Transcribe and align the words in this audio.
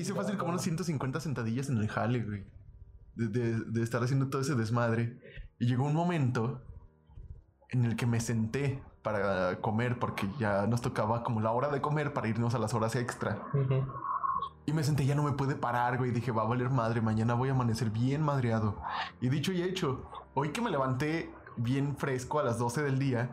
hice 0.00 0.14
fácil 0.14 0.36
como 0.36 0.50
unos 0.50 0.62
150 0.62 1.20
sentadillas 1.20 1.68
en 1.68 1.78
el 1.78 1.88
jale, 1.88 2.22
güey. 2.22 2.44
De, 3.14 3.28
de- 3.28 3.60
de 3.64 3.82
estar 3.82 4.02
haciendo 4.02 4.28
todo 4.28 4.42
ese 4.42 4.54
desmadre. 4.54 5.18
Y 5.58 5.66
llegó 5.66 5.84
un 5.84 5.94
momento 5.94 6.62
en 7.70 7.84
el 7.84 7.96
que 7.96 8.06
me 8.06 8.20
senté 8.20 8.82
para 9.02 9.60
comer 9.60 9.98
porque 9.98 10.28
ya 10.38 10.66
nos 10.66 10.80
tocaba 10.80 11.22
como 11.22 11.40
la 11.40 11.50
hora 11.52 11.68
de 11.68 11.80
comer 11.80 12.12
para 12.12 12.28
irnos 12.28 12.54
a 12.54 12.58
las 12.58 12.72
horas 12.74 12.96
extra. 12.96 13.42
Y 14.66 14.72
me 14.72 14.82
senté, 14.82 15.04
ya 15.04 15.14
no 15.14 15.22
me 15.22 15.32
puede 15.32 15.54
parar, 15.56 15.98
güey. 15.98 16.10
Dije, 16.10 16.32
va 16.32 16.42
a 16.42 16.46
valer 16.46 16.70
madre, 16.70 17.00
mañana 17.02 17.34
voy 17.34 17.50
a 17.50 17.52
amanecer 17.52 17.90
bien 17.90 18.22
madreado. 18.22 18.80
Y 19.20 19.28
dicho 19.28 19.52
y 19.52 19.62
hecho, 19.62 20.08
hoy 20.34 20.50
que 20.52 20.60
me 20.62 20.70
levanté 20.70 21.30
bien 21.56 21.96
fresco 21.96 22.40
a 22.40 22.42
las 22.42 22.58
12 22.58 22.82
del 22.82 22.98
día, 22.98 23.30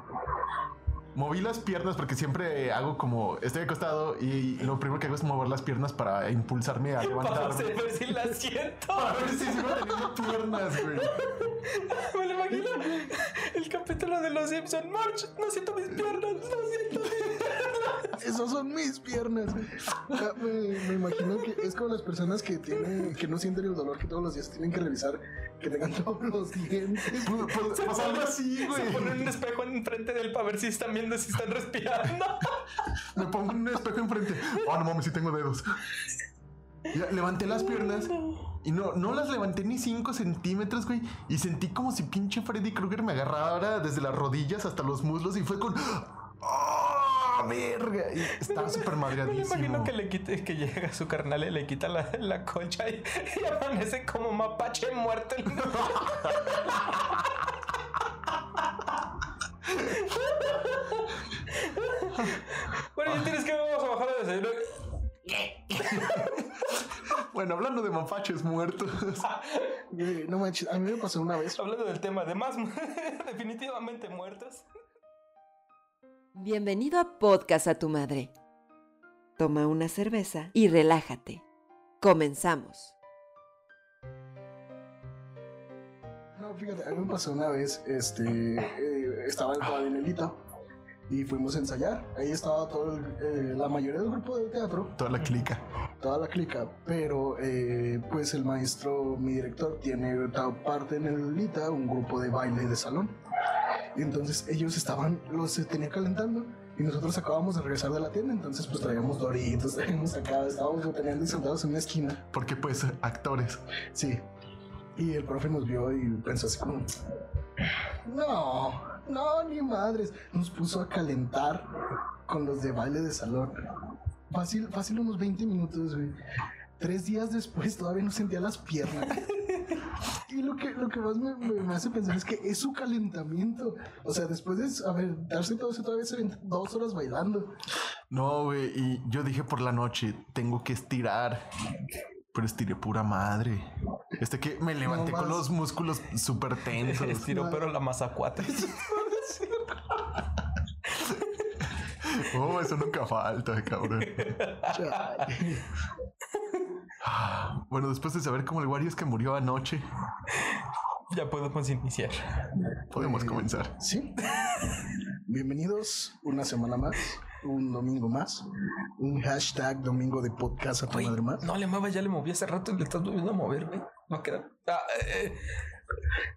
moví 1.15 1.41
las 1.41 1.59
piernas 1.59 1.95
porque 1.95 2.15
siempre 2.15 2.71
hago 2.71 2.97
como, 2.97 3.37
estoy 3.41 3.63
acostado 3.63 4.15
y 4.19 4.57
lo 4.61 4.79
primero 4.79 4.99
que 4.99 5.07
hago 5.07 5.15
es 5.15 5.23
mover 5.23 5.47
las 5.49 5.61
piernas 5.61 5.93
para 5.93 6.29
impulsarme 6.31 6.91
a 6.95 6.99
Para 7.01 7.07
levantarme. 7.09 7.63
ver 7.73 7.91
si 7.91 8.05
la 8.07 8.33
siento. 8.33 8.87
Para 8.95 9.13
ver 9.13 9.29
si 9.29 9.37
sigo 9.45 9.69
teniendo 9.69 10.15
piernas, 10.15 10.81
güey. 10.83 10.97
Me 12.17 12.25
lo 12.27 12.33
imagino. 12.33 12.69
El 13.53 13.69
capítulo 13.69 14.21
de 14.21 14.29
los 14.29 14.49
Simpson. 14.49 14.89
March, 14.91 15.27
no 15.39 15.49
siento 15.51 15.73
mis 15.75 15.87
piernas. 15.89 16.21
No 16.21 16.39
siento 16.41 16.99
mis 16.99 17.09
piernas. 17.09 17.80
Esas 18.25 18.49
son 18.51 18.73
mis 18.73 18.99
piernas. 18.99 19.53
Ya, 20.09 20.33
Me, 20.41 20.51
me 20.87 20.93
imagino 20.93 21.37
que 21.37 21.55
es 21.63 21.75
como 21.75 21.89
las 21.93 22.01
personas 22.01 22.41
que 22.43 22.57
tienen, 22.57 23.15
que 23.15 23.27
no 23.27 23.37
sienten 23.37 23.65
el 23.65 23.75
dolor 23.75 23.97
que 23.97 24.07
todos 24.07 24.23
los 24.23 24.33
días 24.35 24.49
tienen 24.51 24.71
que 24.71 24.79
revisar, 24.79 25.19
que 25.59 25.69
tengan 25.69 25.91
todos 26.03 26.21
los 26.23 26.51
dientes. 26.51 27.03
Pues, 27.27 27.53
pues, 27.53 27.81
pues 27.85 27.99
algo 27.99 28.21
así, 28.21 28.57
Se 28.57 28.67
güey. 28.67 28.91
ponen 28.93 29.21
un 29.21 29.27
espejo 29.27 29.63
enfrente 29.63 30.13
de 30.13 30.21
él 30.21 30.31
para 30.31 30.45
ver 30.45 30.59
si 30.59 30.67
están 30.67 30.93
viendo 30.93 31.17
si 31.17 31.31
están 31.31 31.49
respirando. 31.51 32.25
Me 33.15 33.25
pongo 33.27 33.51
un 33.51 33.67
espejo 33.67 33.99
enfrente. 33.99 34.33
Oh, 34.67 34.77
no 34.77 34.85
mames, 34.85 35.05
sí 35.05 35.11
tengo 35.11 35.31
dedos. 35.31 35.63
Ya, 36.95 37.11
levanté 37.11 37.45
las 37.45 37.63
piernas 37.63 38.07
y 38.63 38.71
no, 38.71 38.93
no 38.93 39.13
las 39.13 39.29
levanté 39.29 39.63
ni 39.63 39.77
5 39.77 40.13
centímetros, 40.13 40.87
güey. 40.87 41.01
Y 41.29 41.37
sentí 41.37 41.69
como 41.69 41.91
si 41.91 42.03
pinche 42.03 42.41
Freddy 42.41 42.73
Krueger 42.73 43.03
me 43.03 43.11
agarrara 43.11 43.79
desde 43.79 44.01
las 44.01 44.15
rodillas 44.15 44.65
hasta 44.65 44.81
los 44.81 45.03
muslos 45.03 45.37
y 45.37 45.41
fue 45.43 45.59
con. 45.59 45.75
¡Oh, 46.43 46.80
verga! 47.43 48.05
Y 48.13 48.21
estaba 48.39 48.69
súper 48.69 48.91
Me 48.91 49.01
madreadísimo. 49.01 49.55
imagino 49.55 49.83
que 49.83 49.91
le 49.93 50.09
quite, 50.09 50.43
que 50.43 50.55
llega 50.55 50.87
a 50.87 50.93
su 50.93 51.07
carnal 51.07 51.43
y 51.43 51.51
le 51.51 51.65
quita 51.67 51.87
la, 51.87 52.09
la 52.19 52.45
concha 52.45 52.87
y, 52.89 53.03
y 53.41 53.45
amanece 53.45 54.05
como 54.05 54.31
mapache 54.31 54.91
muerto. 54.91 55.35
bueno, 62.95 63.15
ya 63.15 63.23
tienes 63.23 63.43
que 63.43 63.53
vamos 63.53 63.83
a 63.83 63.87
bajar 63.89 64.09
a 64.09 64.23
desayuno. 64.23 64.49
Bueno, 67.33 67.55
hablando 67.55 67.81
de 67.81 67.89
mapaches 67.89 68.43
muertos. 68.43 68.89
No 69.91 70.39
manches, 70.39 70.69
a 70.69 70.79
mí 70.79 70.89
me 70.89 70.97
pasó 70.97 71.19
una 71.21 71.35
vez. 71.35 71.59
Hablando 71.59 71.83
del 71.83 71.99
tema 71.99 72.23
de 72.23 72.33
más 72.33 72.55
definitivamente 73.25 74.07
muertos. 74.07 74.63
Bienvenido 76.33 76.99
a 76.99 77.19
Podcast 77.19 77.67
a 77.67 77.77
tu 77.77 77.89
Madre. 77.89 78.31
Toma 79.37 79.67
una 79.67 79.87
cerveza 79.87 80.49
y 80.53 80.67
relájate. 80.69 81.43
Comenzamos. 82.01 82.95
No, 86.39 86.53
fíjate, 86.55 86.87
a 86.87 86.91
mí 86.91 86.99
me 87.05 87.11
pasó 87.11 87.33
una 87.33 87.49
vez, 87.49 87.83
este, 87.85 88.23
eh, 88.57 89.25
estaba 89.27 89.53
en 89.53 89.59
Guadalinelita 89.59 90.33
y 91.09 91.23
fuimos 91.23 91.55
a 91.55 91.59
ensayar. 91.59 92.03
Ahí 92.17 92.31
estaba 92.31 92.67
todo 92.67 92.97
el- 92.97 93.05
eh, 93.21 93.53
la 93.55 93.67
mayoría 93.69 94.01
del 94.01 94.09
grupo 94.11 94.37
de 94.37 94.49
teatro, 94.49 94.89
Toda 94.97 95.11
la 95.11 95.21
clica. 95.21 95.59
toda 96.01 96.17
la 96.17 96.27
clica, 96.27 96.67
pero 96.85 97.37
eh, 97.39 98.01
pues 98.11 98.33
el 98.33 98.43
maestro, 98.43 99.15
mi 99.17 99.33
director, 99.33 99.79
tiene 99.81 100.15
parte 100.65 100.95
en 100.95 101.05
el 101.05 101.35
Lita 101.35 101.69
un 101.69 101.87
grupo 101.87 102.19
de 102.19 102.29
baile 102.29 102.65
de 102.65 102.75
salón. 102.75 103.09
Y 103.95 104.01
entonces 104.01 104.45
ellos 104.47 104.77
estaban, 104.77 105.19
los 105.31 105.51
se 105.51 105.65
tenían 105.65 105.91
calentando 105.91 106.45
y 106.77 106.83
nosotros 106.83 107.17
acabamos 107.17 107.55
de 107.55 107.61
regresar 107.61 107.91
de 107.91 107.99
la 107.99 108.09
tienda, 108.09 108.33
entonces 108.33 108.65
pues 108.65 108.79
traíamos 108.79 109.19
doritos, 109.19 109.75
traíamos 109.75 110.15
acá, 110.15 110.47
estábamos 110.47 110.93
teniendo 110.93 111.25
sentados 111.25 111.63
en 111.63 111.71
una 111.71 111.79
esquina. 111.79 112.25
Porque, 112.31 112.55
pues, 112.55 112.85
actores. 113.01 113.59
Sí. 113.93 114.19
Y 114.97 115.13
el 115.13 115.23
profe 115.23 115.49
nos 115.49 115.65
vio 115.65 115.91
y 115.91 116.09
pensó 116.23 116.47
así 116.47 116.59
como, 116.59 116.81
no, 118.15 118.81
no, 119.09 119.43
ni 119.43 119.61
madres. 119.61 120.13
Nos 120.33 120.49
puso 120.49 120.81
a 120.81 120.89
calentar 120.89 121.65
con 122.25 122.45
los 122.45 122.61
de 122.61 122.71
baile 122.71 123.01
de 123.01 123.11
salón. 123.11 123.51
Fácil, 124.31 124.67
fácil 124.69 124.99
unos 124.99 125.17
20 125.17 125.45
minutos, 125.45 125.95
güey. 125.95 126.11
Tres 126.79 127.05
días 127.05 127.31
después 127.31 127.77
todavía 127.77 128.03
no 128.03 128.11
sentía 128.11 128.39
las 128.39 128.57
piernas. 128.57 129.07
Y 130.29 130.41
lo 130.41 130.55
que, 130.55 130.71
lo 130.71 130.87
que 130.89 130.99
más 130.99 131.17
me, 131.17 131.35
me- 131.35 131.61
me 131.61 131.75
hace 131.75 131.89
pensar 131.89 132.15
es 132.15 132.23
que 132.25 132.39
es 132.43 132.57
su 132.59 132.71
calentamiento. 132.73 133.75
O 134.03 134.13
sea, 134.13 134.25
después 134.25 134.57
de, 134.57 134.89
a 134.89 134.93
ver, 134.93 135.15
darse 135.27 135.55
todo 135.55 135.71
eso, 135.71 135.83
todavía 135.83 136.05
se 136.05 136.17
ven 136.17 136.37
dos 136.43 136.73
horas 136.75 136.93
bailando. 136.93 137.53
No, 138.09 138.45
güey. 138.45 138.71
Y 138.75 139.01
yo 139.09 139.23
dije 139.23 139.43
por 139.43 139.61
la 139.61 139.71
noche, 139.71 140.13
tengo 140.33 140.63
que 140.63 140.73
estirar. 140.73 141.49
Pero 142.33 142.45
estiré 142.47 142.75
pura 142.75 143.03
madre. 143.03 143.61
Este 144.21 144.39
que 144.39 144.57
me 144.61 144.73
levanté 144.73 145.11
con 145.11 145.27
los 145.27 145.49
músculos 145.49 146.01
súper 146.15 146.55
tensos. 146.63 147.05
Estiró, 147.09 147.49
pero 147.51 147.71
la 147.71 147.79
mazacuata. 147.79 148.43
Oh, 152.37 152.61
eso 152.61 152.77
nunca 152.77 153.05
falta, 153.05 153.61
cabrón. 153.63 154.05
Bueno, 157.69 157.89
después 157.89 158.13
de 158.13 158.19
saber 158.21 158.45
cómo 158.45 158.61
el 158.61 158.67
Wario 158.67 158.87
es 158.87 158.95
que 158.95 159.05
murió 159.05 159.35
anoche, 159.35 159.81
ya 161.15 161.29
podemos 161.29 161.69
iniciar. 161.69 162.09
podemos 162.91 163.23
Eh, 163.23 163.25
comenzar. 163.25 163.75
Sí. 163.79 164.13
Bienvenidos 165.27 166.19
una 166.23 166.43
semana 166.43 166.77
más, 166.77 166.95
un 167.43 167.71
domingo 167.71 168.09
más, 168.09 168.45
un 168.99 169.21
hashtag 169.21 169.81
domingo 169.81 170.21
de 170.21 170.31
podcast 170.31 170.83
a 170.83 170.87
tu 170.87 170.99
madre 171.01 171.21
más. 171.21 171.43
no 171.43 171.55
le 171.55 171.65
muevas, 171.67 171.93
ya 171.93 172.01
le 172.01 172.09
moví 172.09 172.31
hace 172.31 172.45
rato 172.45 172.71
y 172.71 172.77
le 172.77 172.83
estás 172.83 173.01
volviendo 173.01 173.31
a 173.31 173.33
mover, 173.33 173.65
güey. 173.65 173.79
No 173.79 173.87
va 174.11 174.17
a 174.17 174.23
quedar. 174.23 174.51
Ah, 174.67 174.79
eh, 175.05 175.33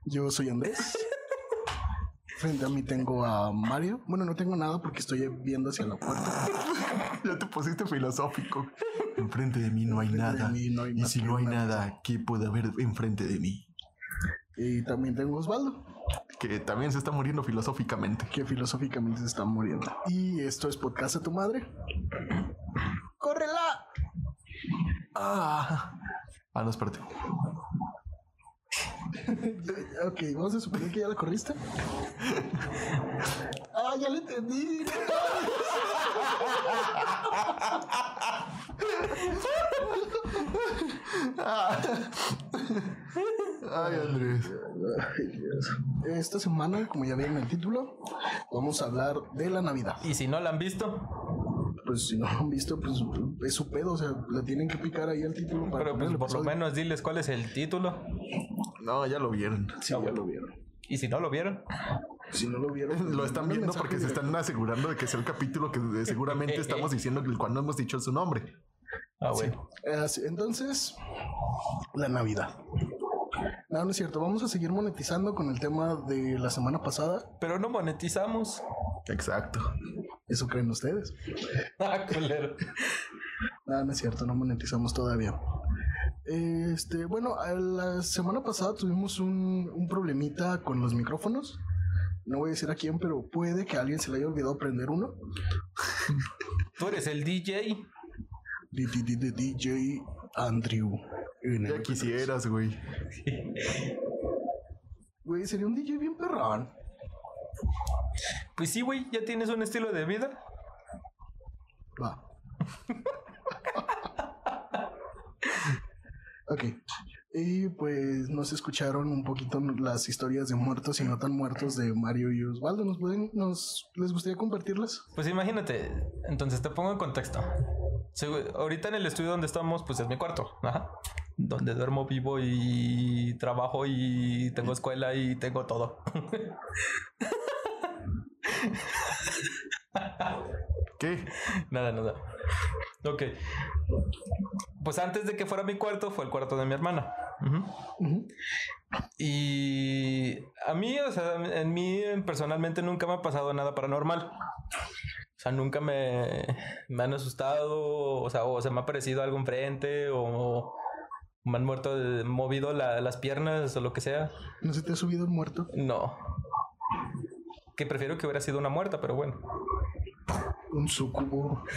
Yo 0.05 0.31
soy 0.31 0.49
Andrés. 0.51 0.97
Frente 2.39 2.65
a 2.65 2.69
mí 2.69 2.83
tengo 2.83 3.25
a 3.25 3.53
Mario. 3.53 4.03
Bueno, 4.07 4.25
no 4.25 4.35
tengo 4.35 4.55
nada 4.57 4.81
porque 4.83 5.01
estoy 5.01 5.29
viendo 5.29 5.71
hacia 5.71 5.87
la 5.87 5.97
puerta. 5.97 6.49
Ya 7.25 7.39
te 7.39 7.47
pusiste 7.47 7.87
filosófico. 7.87 8.67
Enfrente 9.17 9.61
de 9.61 9.71
mí 9.71 9.85
no 9.85 10.01
hay 10.01 10.09
nada. 10.09 10.49
mí 10.49 10.71
no 10.71 10.83
hay 10.83 11.01
y 11.01 11.05
si 11.05 11.23
no 11.23 11.37
hay 11.37 11.47
nada, 11.47 12.01
¿qué 12.03 12.19
puede 12.19 12.47
haber 12.47 12.73
enfrente 12.79 13.25
de 13.25 13.39
mí? 13.39 13.69
Y 14.57 14.83
también 14.85 15.15
tengo 15.15 15.37
Osvaldo, 15.37 15.85
Que 16.39 16.61
también 16.61 16.93
se 16.93 16.99
está 16.99 17.11
muriendo 17.11 17.43
filosóficamente. 17.43 18.27
que 18.27 18.45
filosóficamente 18.45 19.21
se 19.21 19.27
está 19.27 19.45
muriendo. 19.45 19.87
Y 20.07 20.41
esto 20.41 20.69
es 20.69 20.77
podcast 20.77 21.17
a 21.17 21.23
tu 21.23 21.33
madre. 21.33 21.67
¡Córrela! 23.19 23.87
Ah, 25.15 25.93
ah 26.55 26.63
no, 26.63 26.71
espérate. 26.71 27.01
Ok, 30.05 30.21
vamos 30.35 30.55
a 30.57 30.61
suponer 30.61 30.91
que 30.91 31.01
ya 31.01 31.09
la 31.09 31.15
corriste. 31.15 31.55
Ah, 33.77 33.97
ya 33.99 34.09
lo 34.09 34.19
entendí. 34.19 34.85
Ay, 43.71 43.95
Andrés. 44.09 44.51
Ay, 44.99 45.27
Dios. 45.29 45.79
Esta 46.07 46.39
semana, 46.39 46.87
como 46.89 47.05
ya 47.05 47.15
vieron 47.17 47.37
en 47.37 47.43
el 47.43 47.49
título, 47.49 47.99
vamos 48.53 48.83
a 48.83 48.87
hablar 48.87 49.17
de 49.33 49.51
la 49.51 49.63
Navidad. 49.63 49.97
y 50.05 50.15
si 50.15 50.29
no 50.29 50.41
la 50.41 50.51
han 50.51 50.59
visto, 50.59 51.09
Pues 51.87 52.09
si 52.09 52.19
no 52.19 52.27
lo 52.31 52.39
han 52.39 52.51
visto, 52.51 52.81
pues 52.81 53.03
es 53.47 53.55
su 53.55 53.71
pedo, 53.71 53.93
o 53.93 53.97
sea, 53.97 54.15
le 54.31 54.43
tienen 54.43 54.69
que 54.69 54.79
picar 54.79 55.09
ahí 55.09 55.23
al 55.23 55.35
título 55.35 55.71
para 55.71 55.85
pero 55.85 56.19
pues 56.19 56.33
por 56.33 56.33
lo 56.33 56.45
menos 56.45 56.75
diles 56.75 57.03
cuál 57.03 57.19
es 57.19 57.29
el 57.29 57.53
título. 57.53 58.03
No, 58.83 59.07
ya 59.07 59.19
lo 59.19 59.31
vieron. 59.31 59.69
Sí, 59.81 59.93
ya 59.93 60.11
lo 60.11 60.25
vieron. 60.25 60.55
Y 60.89 60.99
si 60.99 61.09
no 61.09 61.21
lo 61.21 61.31
vieron, 61.31 61.63
Si 62.35 62.47
no 62.49 62.59
lo 62.59 62.71
vieron, 62.73 62.99
pues, 62.99 63.15
Lo 63.15 63.25
están 63.25 63.49
viendo 63.49 63.73
porque 63.73 63.99
se 63.99 64.07
están 64.07 64.35
asegurando 64.35 64.89
de 64.89 64.97
que 64.97 65.07
sea 65.07 65.21
el 65.21 65.27
capítulo 65.27 65.71
que 65.71 65.79
eh, 65.79 66.07
seguramente 66.07 66.57
estamos 66.61 66.91
diciendo 66.91 67.23
que 67.23 67.33
cuando 67.37 67.61
hemos 67.61 67.77
dicho 67.77 68.01
su 68.01 68.13
nombre. 68.13 68.57
ah, 69.21 69.33
bueno. 69.33 69.69
Así, 70.03 70.23
entonces, 70.27 70.95
la 71.95 72.09
Navidad. 72.09 72.59
No, 73.69 73.85
no 73.85 73.91
es 73.91 73.97
cierto. 73.97 74.21
Vamos 74.21 74.43
a 74.43 74.49
seguir 74.49 74.71
monetizando 74.71 75.35
con 75.35 75.51
el 75.51 75.59
tema 75.59 75.97
de 76.07 76.39
la 76.39 76.51
semana 76.51 76.83
pasada. 76.83 77.29
Pero 77.41 77.59
no 77.59 77.69
monetizamos. 77.69 78.63
Exacto. 79.09 79.61
Eso 80.29 80.47
creen 80.47 80.71
ustedes. 80.71 81.13
Ah, 81.79 82.07
culero. 82.07 82.57
No, 83.67 83.85
no 83.85 83.93
es 83.93 83.99
cierto, 83.99 84.25
no 84.27 84.35
monetizamos 84.35 84.95
todavía. 84.95 85.39
Este, 86.25 87.05
bueno, 87.05 87.35
a 87.39 87.53
la 87.53 88.03
semana 88.03 88.43
pasada 88.43 88.75
tuvimos 88.75 89.19
un, 89.19 89.71
un 89.75 89.89
problemita 89.89 90.63
con 90.63 90.81
los 90.81 90.95
micrófonos. 90.95 91.59
No 92.27 92.39
voy 92.39 92.51
a 92.51 92.53
decir 92.53 92.71
a 92.71 92.75
quién, 92.75 92.99
pero 92.99 93.29
puede 93.31 93.65
que 93.67 93.77
a 93.77 93.81
alguien 93.83 93.99
se 93.99 94.11
le 94.11 94.17
haya 94.19 94.27
olvidado 94.29 94.57
prender 94.57 94.89
uno. 94.91 95.15
Tú 96.79 96.89
eres 96.89 97.07
el 97.07 97.23
DJ. 97.25 97.77
D- 98.71 98.87
D- 98.87 99.03
D- 99.05 99.17
D- 99.17 99.33
DJ 99.33 100.03
Andrew. 100.37 100.97
En 101.43 101.67
Ya 101.67 101.75
el- 101.75 101.83
quisieras, 101.83 102.47
güey. 102.47 102.77
Güey, 105.25 105.47
sería 105.47 105.67
un 105.67 105.75
DJ 105.75 105.99
bien 105.99 106.17
perrón. 106.17 106.71
Pues 108.57 108.71
sí, 108.71 108.81
güey, 108.81 109.07
ya 109.11 109.25
tienes 109.25 109.49
un 109.51 109.63
estilo 109.63 109.93
de 109.93 110.05
vida. 110.05 110.39
Va. 112.03 112.25
ok. 116.49 116.65
Y 117.37 117.69
pues 117.71 118.29
nos 118.29 118.53
escucharon 118.53 119.09
un 119.09 119.25
poquito 119.25 119.59
las 119.59 120.09
historias 120.09 120.47
de 120.49 120.55
muertos 120.55 121.01
y 121.01 121.05
no 121.05 121.19
tan 121.19 121.33
muertos 121.37 121.75
de 121.75 121.93
Mario 121.93 122.31
y 122.31 122.45
Osvaldo. 122.45 122.85
¿Nos 122.85 122.97
pueden, 122.99 123.29
nos, 123.33 123.91
les 123.97 124.13
gustaría 124.13 124.37
compartirlas? 124.37 125.03
Pues 125.17 125.27
imagínate, 125.27 125.91
entonces 126.29 126.63
te 126.63 126.71
pongo 126.71 126.93
en 126.93 126.99
contexto. 126.99 127.41
Ahorita 128.55 128.87
en 128.87 128.95
el 128.95 129.07
estudio 129.07 129.31
donde 129.33 129.49
estamos, 129.49 129.83
pues 129.83 129.99
es 129.99 130.07
mi 130.07 130.17
cuarto, 130.17 130.49
ajá. 130.63 130.93
Donde 131.37 131.75
duermo, 131.75 132.07
vivo 132.07 132.39
y 132.39 133.37
trabajo 133.39 133.85
y 133.85 134.53
tengo 134.53 134.73
escuela 134.73 135.17
y 135.17 135.35
tengo 135.35 135.67
todo. 135.67 135.99
¿Qué? 141.01 141.25
nada, 141.71 141.91
nada. 141.91 142.15
Ok. 143.05 143.25
Pues 144.85 145.01
antes 145.01 145.27
de 145.27 145.35
que 145.37 145.47
fuera 145.47 145.65
mi 145.65 145.75
cuarto, 145.75 146.13
fue 146.13 146.25
el 146.25 146.31
cuarto 146.31 146.57
de 146.57 146.65
mi 146.65 146.75
hermana. 146.75 147.13
Ujú. 147.47 148.27
Y 149.19 150.39
a 150.67 150.75
mí, 150.75 150.99
o 151.01 151.13
sea, 151.13 151.35
en 151.61 151.73
mí 151.75 152.03
personalmente 152.27 152.83
nunca 152.83 153.07
me 153.07 153.15
ha 153.15 153.23
pasado 153.23 153.53
nada 153.53 153.75
paranormal. 153.75 154.31
O 154.31 155.39
sea, 155.45 155.53
nunca 155.53 155.81
me, 155.81 156.47
me 156.89 157.03
han 157.05 157.13
asustado, 157.13 158.23
o 158.23 158.31
sea, 158.31 158.45
o 158.45 158.61
se 158.63 158.71
me 158.71 158.81
ha 158.81 158.83
aparecido 158.85 159.23
algo 159.23 159.37
enfrente, 159.37 160.09
o 160.11 160.75
me 161.45 161.59
han 161.59 161.65
muerto, 161.65 161.95
movido 162.25 162.73
la- 162.73 163.01
las 163.03 163.19
piernas 163.19 163.77
o 163.77 163.81
lo 163.83 163.93
que 163.93 164.01
sea. 164.01 164.31
¿No 164.63 164.73
se 164.73 164.83
te 164.83 164.93
ha 164.93 164.97
subido 164.97 165.25
el 165.25 165.31
muerto? 165.31 165.69
No. 165.75 166.17
Que 167.77 167.85
prefiero 167.85 168.17
que 168.17 168.27
hubiera 168.27 168.41
sido 168.41 168.59
una 168.59 168.69
muerta, 168.71 169.01
pero 169.01 169.15
bueno. 169.17 169.41
Un 170.73 170.89
sucubo. 170.89 171.63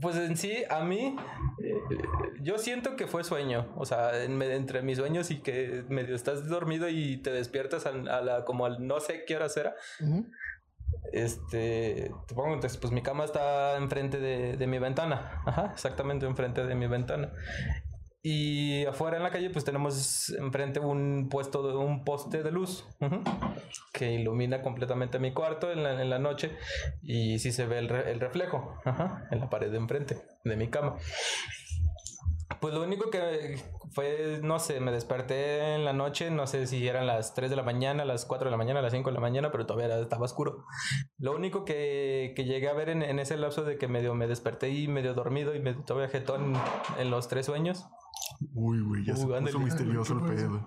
Pues 0.00 0.16
en 0.16 0.36
sí, 0.36 0.64
a 0.68 0.80
mí, 0.82 1.16
eh, 1.62 1.74
yo 2.42 2.58
siento 2.58 2.96
que 2.96 3.06
fue 3.06 3.24
sueño. 3.24 3.72
O 3.76 3.84
sea, 3.86 4.22
en 4.22 4.40
entre 4.42 4.82
mis 4.82 4.98
sueños 4.98 5.30
y 5.30 5.40
que 5.40 5.84
medio 5.88 6.14
estás 6.14 6.48
dormido 6.48 6.88
y 6.88 7.16
te 7.18 7.30
despiertas 7.32 7.86
a, 7.86 7.90
a 7.90 8.20
la, 8.20 8.44
como 8.44 8.66
al 8.66 8.86
no 8.86 9.00
sé 9.00 9.24
qué 9.26 9.36
hora 9.36 9.48
será. 9.48 9.74
Ujú. 10.00 10.26
Este, 11.12 12.10
te 12.26 12.34
pongo 12.34 12.48
en 12.48 12.52
contexto, 12.54 12.80
pues 12.80 12.92
mi 12.92 13.02
cama 13.02 13.24
está 13.24 13.76
enfrente 13.76 14.18
de, 14.18 14.56
de 14.56 14.66
mi 14.66 14.78
ventana. 14.78 15.42
Ajá, 15.46 15.70
exactamente 15.72 16.26
enfrente 16.26 16.64
de 16.66 16.74
mi 16.74 16.86
ventana. 16.86 17.32
Y 18.24 18.86
afuera 18.86 19.16
en 19.16 19.24
la 19.24 19.30
calle, 19.30 19.50
pues 19.50 19.64
tenemos 19.64 20.30
enfrente 20.30 20.78
un 20.78 21.28
puesto 21.28 21.66
de 21.66 21.76
un 21.76 22.04
poste 22.04 22.44
de 22.44 22.52
luz 22.52 22.86
ujú, 23.00 23.20
que 23.92 24.12
ilumina 24.12 24.62
completamente 24.62 25.18
mi 25.18 25.32
cuarto 25.32 25.72
en 25.72 25.82
la, 25.82 26.00
en 26.00 26.08
la 26.08 26.20
noche. 26.20 26.56
Y 27.02 27.40
sí 27.40 27.50
se 27.50 27.66
ve 27.66 27.78
el, 27.78 27.88
re- 27.88 28.12
el 28.12 28.20
reflejo 28.20 28.78
ajá, 28.84 29.26
en 29.32 29.40
la 29.40 29.50
pared 29.50 29.72
de 29.72 29.78
enfrente 29.78 30.22
de 30.44 30.56
mi 30.56 30.68
cama. 30.70 30.96
Pues 32.62 32.72
lo 32.74 32.82
único 32.84 33.10
que 33.10 33.60
fue, 33.92 34.38
no 34.42 34.58
sé, 34.60 34.78
me 34.80 34.92
desperté 34.92 35.74
en 35.74 35.84
la 35.84 35.92
noche, 35.92 36.30
no 36.30 36.46
sé 36.46 36.66
si 36.68 36.86
eran 36.86 37.06
las 37.08 37.34
3 37.34 37.50
de 37.50 37.56
la 37.56 37.64
mañana, 37.64 38.04
las 38.04 38.24
4 38.24 38.44
de 38.46 38.50
la 38.52 38.56
mañana, 38.56 38.80
las 38.80 38.92
5 38.92 39.10
de 39.10 39.14
la 39.14 39.20
mañana, 39.20 39.50
pero 39.50 39.66
todavía 39.66 39.86
era- 39.86 40.00
estaba 40.00 40.24
oscuro. 40.24 40.64
Lo 41.18 41.34
único 41.34 41.64
que, 41.64 42.32
que 42.36 42.44
llegué 42.44 42.68
a 42.68 42.72
ver 42.72 42.88
en, 42.88 43.02
en 43.02 43.18
ese 43.18 43.36
lapso 43.36 43.64
de 43.64 43.76
que 43.78 43.88
medio 43.88 44.14
me 44.14 44.28
desperté 44.28 44.70
y 44.70 44.86
medio 44.86 45.12
dormido 45.12 45.54
y 45.56 45.60
me 45.60 45.74
todavía 45.74 46.08
jetón 46.08 46.54
en 46.98 47.10
los 47.10 47.26
tres 47.28 47.46
sueños, 47.46 47.84
Uy, 48.54 48.80
güey, 48.80 49.04
ya 49.04 49.16
se 49.16 49.26
puso 49.26 49.58
misterioso 49.58 50.14
el 50.14 50.20
¿Qué 50.20 50.26
pasó? 50.32 50.46
pedo. 50.48 50.66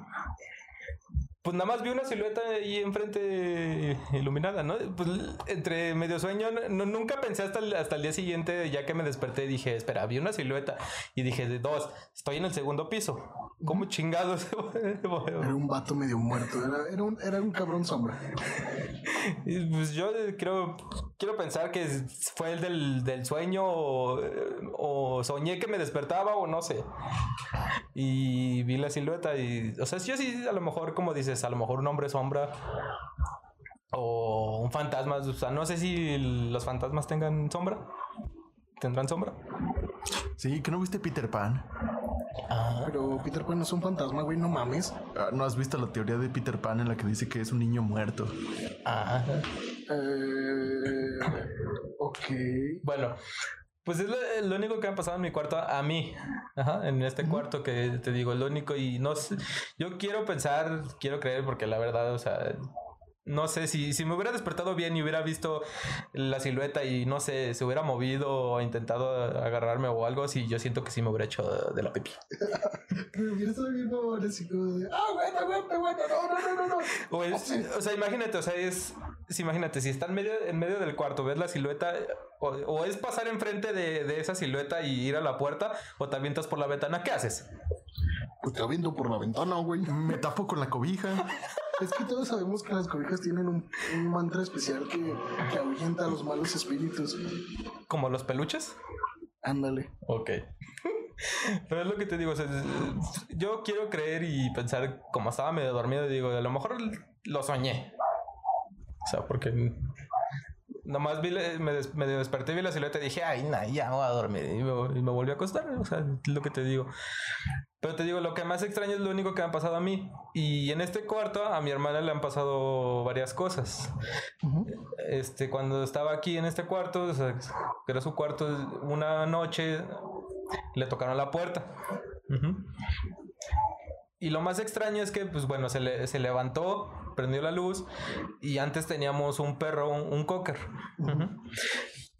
Pues 1.45 1.55
nada 1.55 1.65
más 1.67 1.81
vi 1.83 1.89
una 1.89 2.03
silueta 2.03 2.41
ahí 2.49 2.77
enfrente 2.79 3.95
iluminada, 4.13 4.63
¿no? 4.63 4.75
Pues 4.97 5.07
entre 5.47 5.93
medio 5.95 6.19
sueño, 6.19 6.47
no- 6.69 6.85
nunca 6.87 7.21
pensé 7.21 7.43
hasta 7.43 7.59
el, 7.59 7.73
hasta 7.75 7.95
el 7.95 8.01
día 8.01 8.11
siguiente, 8.11 8.69
ya 8.71 8.85
que 8.85 8.93
me 8.95 9.03
desperté, 9.03 9.45
dije, 9.47 9.75
espera, 9.75 10.05
vi 10.07 10.17
una 10.17 10.33
silueta 10.33 10.75
y 11.13 11.21
dije, 11.21 11.47
de 11.47 11.59
dos, 11.59 11.87
estoy 12.15 12.37
en 12.37 12.45
el 12.45 12.53
segundo 12.53 12.89
piso. 12.89 13.23
¿Cómo 13.63 13.85
chingados? 13.85 14.47
Era 15.27 15.55
un 15.55 15.67
vato 15.67 15.95
medio 15.95 16.17
muerto. 16.17 16.57
Era, 16.65 16.89
era, 16.91 17.03
un, 17.03 17.17
era 17.21 17.41
un 17.41 17.51
cabrón 17.51 17.85
sombra. 17.85 18.19
Y, 19.45 19.65
Pues 19.71 19.93
yo 19.93 20.11
eh, 20.15 20.35
creo, 20.37 20.77
quiero 21.17 21.35
pensar 21.35 21.71
que 21.71 21.85
fue 22.35 22.53
el 22.53 22.61
del, 22.61 23.03
del 23.03 23.25
sueño 23.25 23.63
o, 23.65 24.21
eh, 24.23 24.29
o 24.77 25.23
soñé 25.23 25.57
que 25.57 25.65
me 25.67 25.77
despertaba 25.79 26.35
o 26.35 26.45
no 26.47 26.61
sé. 26.61 26.83
Y 27.93 28.63
vi 28.63 28.77
la 28.77 28.89
silueta 28.89 29.35
y, 29.37 29.73
o 29.79 29.85
sea, 29.85 29.99
yo 29.99 30.17
sí, 30.17 30.45
a 30.47 30.51
lo 30.51 30.61
mejor, 30.61 30.93
como 30.93 31.13
dices, 31.13 31.34
a 31.43 31.49
lo 31.49 31.57
mejor 31.57 31.79
un 31.79 31.87
hombre 31.87 32.09
sombra 32.09 32.51
o 33.91 34.59
un 34.59 34.71
fantasma. 34.71 35.17
O 35.17 35.33
sea, 35.33 35.51
no 35.51 35.65
sé 35.65 35.77
si 35.77 36.17
los 36.17 36.63
fantasmas 36.65 37.07
tengan 37.07 37.51
sombra. 37.51 37.79
¿Tendrán 38.79 39.07
sombra? 39.07 39.33
Sí, 40.35 40.61
¿que 40.61 40.69
no 40.69 40.79
viste 40.79 40.99
Peter 40.99 41.29
Pan? 41.29 41.63
Pero 42.85 43.19
Peter 43.23 43.43
Pan 43.43 43.57
no 43.57 43.63
es 43.63 43.73
un 43.73 43.81
fantasma, 43.81 44.21
güey, 44.21 44.37
no 44.37 44.47
mames. 44.47 44.93
Ah, 45.17 45.29
¿No 45.31 45.43
has 45.43 45.55
visto 45.55 45.77
la 45.77 45.87
teoría 45.87 46.17
de 46.17 46.29
Peter 46.29 46.59
Pan 46.59 46.79
en 46.79 46.87
la 46.87 46.95
que 46.95 47.05
dice 47.05 47.27
que 47.27 47.41
es 47.41 47.51
un 47.51 47.59
niño 47.59 47.81
muerto? 47.81 48.27
Ah. 48.85 49.23
Eh, 49.89 51.19
ok. 51.99 52.19
Bueno, 52.83 53.15
pues 53.85 53.99
es 53.99 54.09
lo, 54.09 54.17
lo 54.47 54.55
único 54.55 54.79
que 54.79 54.87
me 54.87 54.93
ha 54.93 54.95
pasado 54.95 55.15
en 55.17 55.21
mi 55.21 55.31
cuarto 55.31 55.57
a 55.57 55.81
mí. 55.83 56.13
Ajá, 56.55 56.87
en 56.87 57.01
este 57.03 57.27
cuarto 57.27 57.63
que 57.63 57.99
te 58.03 58.11
digo, 58.11 58.33
lo 58.33 58.47
único. 58.47 58.75
Y 58.75 58.99
no 58.99 59.15
sé, 59.15 59.37
yo 59.77 59.97
quiero 59.97 60.25
pensar, 60.25 60.83
quiero 60.99 61.19
creer, 61.19 61.45
porque 61.45 61.67
la 61.67 61.77
verdad, 61.77 62.13
o 62.13 62.17
sea, 62.19 62.55
no 63.25 63.47
sé 63.47 63.67
si, 63.67 63.93
si 63.93 64.05
me 64.05 64.13
hubiera 64.13 64.31
despertado 64.31 64.75
bien 64.75 64.95
y 64.95 65.01
hubiera 65.03 65.21
visto 65.21 65.61
la 66.13 66.39
silueta 66.39 66.83
y 66.83 67.05
no 67.05 67.19
sé, 67.19 67.53
se 67.53 67.65
hubiera 67.65 67.81
movido 67.81 68.31
o 68.31 68.61
intentado 68.61 69.23
agarrarme 69.23 69.87
o 69.87 70.05
algo 70.05 70.23
así, 70.23 70.47
yo 70.47 70.59
siento 70.59 70.83
que 70.83 70.91
sí 70.91 71.01
me 71.01 71.09
hubiera 71.09 71.25
hecho 71.25 71.43
de 71.43 71.81
la 71.83 71.91
pipí. 71.91 72.11
Pero 73.11 73.33
hubiera 73.33 73.51
estado 73.51 73.71
bien 73.71 73.89
mamón, 73.89 74.25
así 74.27 74.47
como 74.47 74.65
de. 74.77 74.87
Ah, 74.91 75.03
bueno, 75.13 75.45
bueno, 75.45 75.79
bueno, 75.79 75.99
no, 76.09 76.27
no, 76.27 76.41
no, 76.41 76.55
no, 76.55 76.67
no. 76.67 76.77
O, 77.11 77.23
es- 77.23 77.51
o 77.77 77.81
sea, 77.81 77.93
imagínate, 77.93 78.37
o 78.37 78.41
sea, 78.41 78.53
es. 78.55 78.93
es- 79.27 79.39
imagínate, 79.39 79.81
si 79.81 79.89
está 79.89 80.05
en 80.07 80.13
medio, 80.13 80.31
en 80.45 80.59
medio 80.59 80.79
del 80.79 80.95
cuarto, 80.95 81.23
ves 81.23 81.37
la 81.37 81.47
silueta, 81.47 81.93
o, 82.39 82.49
o 82.49 82.85
es 82.85 82.97
pasar 82.97 83.27
enfrente 83.27 83.73
de, 83.73 84.03
de 84.03 84.19
esa 84.19 84.35
silueta 84.35 84.81
y 84.81 85.01
ir 85.07 85.15
a 85.15 85.21
la 85.21 85.37
puerta, 85.37 85.73
o 85.97 86.09
te 86.09 86.15
avientas 86.17 86.47
por 86.47 86.59
la 86.59 86.67
ventana, 86.67 87.03
¿qué 87.03 87.11
haces? 87.11 87.49
Pues 88.43 88.53
te 88.53 88.61
aviento 88.61 88.95
por 88.95 89.09
la 89.09 89.17
ventana, 89.17 89.55
güey. 89.55 89.81
Me 89.81 90.17
tapo 90.17 90.45
con 90.45 90.59
la 90.59 90.69
cobija. 90.69 91.09
Es 91.81 91.91
que 91.91 92.05
todos 92.05 92.27
sabemos 92.29 92.63
que 92.63 92.73
las 92.73 92.87
cobijas 92.87 93.21
tienen 93.21 93.47
un, 93.47 93.69
un 93.95 94.07
mantra 94.09 94.41
especial 94.43 94.87
que, 94.89 94.97
que 95.51 95.57
ahuyenta 95.59 96.05
a 96.05 96.07
los 96.07 96.23
malos 96.23 96.55
espíritus. 96.55 97.17
¿Como 97.87 98.09
los 98.09 98.23
peluches? 98.23 98.75
Ándale. 99.41 99.91
Ok. 100.07 100.29
Pero 101.69 101.81
es 101.81 101.87
lo 101.87 101.95
que 101.97 102.05
te 102.05 102.17
digo, 102.17 102.31
o 102.31 102.35
sea, 102.35 102.45
es- 102.45 103.27
yo 103.37 103.61
quiero 103.63 103.89
creer 103.89 104.23
y 104.23 104.51
pensar, 104.53 105.01
como 105.11 105.29
estaba 105.29 105.51
medio 105.51 105.73
dormido, 105.73 106.07
digo, 106.07 106.29
a 106.29 106.41
lo 106.41 106.49
mejor 106.51 106.77
lo 107.25 107.43
soñé. 107.43 107.93
O 109.05 109.07
sea, 109.07 109.25
porque 109.27 109.73
nomás 110.85 111.21
vi, 111.21 111.31
me, 111.59 111.73
des- 111.73 111.93
me 111.95 112.05
desperté, 112.07 112.53
vi 112.53 112.61
la 112.61 112.71
silueta 112.71 112.99
y 112.99 113.03
dije, 113.03 113.23
ay, 113.23 113.43
nah, 113.43 113.63
ya 113.65 113.89
me 113.89 113.95
voy 113.95 114.05
a 114.05 114.09
dormir. 114.09 114.43
Y 114.45 114.63
me, 114.63 114.99
y 114.99 115.01
me 115.01 115.11
volví 115.11 115.31
a 115.31 115.35
acostar, 115.35 115.67
o 115.79 115.85
sea, 115.85 115.99
es 115.99 116.27
lo 116.33 116.41
que 116.41 116.49
te 116.49 116.63
digo. 116.63 116.87
Pero 117.79 117.95
te 117.95 118.03
digo, 118.03 118.19
lo 118.19 118.33
que 118.33 118.43
más 118.43 118.63
extraño 118.63 118.93
es 118.93 118.99
lo 118.99 119.11
único 119.11 119.35
que 119.35 119.41
me 119.43 119.49
ha 119.49 119.51
pasado 119.51 119.75
a 119.75 119.79
mí. 119.79 120.11
Y 120.33 120.71
en 120.71 120.81
este 120.81 121.05
cuarto, 121.05 121.45
a 121.45 121.61
mi 121.61 121.69
hermana 121.69 122.01
le 122.01 122.11
han 122.11 122.19
pasado 122.21 123.03
varias 123.03 123.33
cosas. 123.33 123.93
Este, 125.09 125.49
cuando 125.51 125.83
estaba 125.83 126.13
aquí 126.13 126.37
en 126.37 126.45
este 126.45 126.65
cuarto, 126.65 127.03
o 127.03 127.13
sea, 127.13 127.35
que 127.85 127.91
era 127.91 128.01
su 128.01 128.15
cuarto, 128.15 128.47
una 128.81 129.25
noche 129.27 129.81
le 130.73 130.85
tocaron 130.87 131.15
la 131.17 131.29
puerta. 131.29 131.75
Ujú. 132.29 132.55
Y 134.25 134.31
lo 134.31 134.41
más 134.41 134.57
extraño 134.57 135.03
es 135.03 135.11
que, 135.11 135.23
pues 135.27 135.45
bueno, 135.45 135.69
se, 135.69 135.79
le- 135.79 136.07
se 136.07 136.17
levantó, 136.17 136.89
prendió 137.15 137.43
la 137.43 137.51
luz 137.51 137.85
y 138.41 138.57
antes 138.57 138.87
teníamos 138.87 139.39
un 139.39 139.59
perro, 139.59 139.87
un, 139.89 140.11
un 140.11 140.25
cocker. 140.25 140.57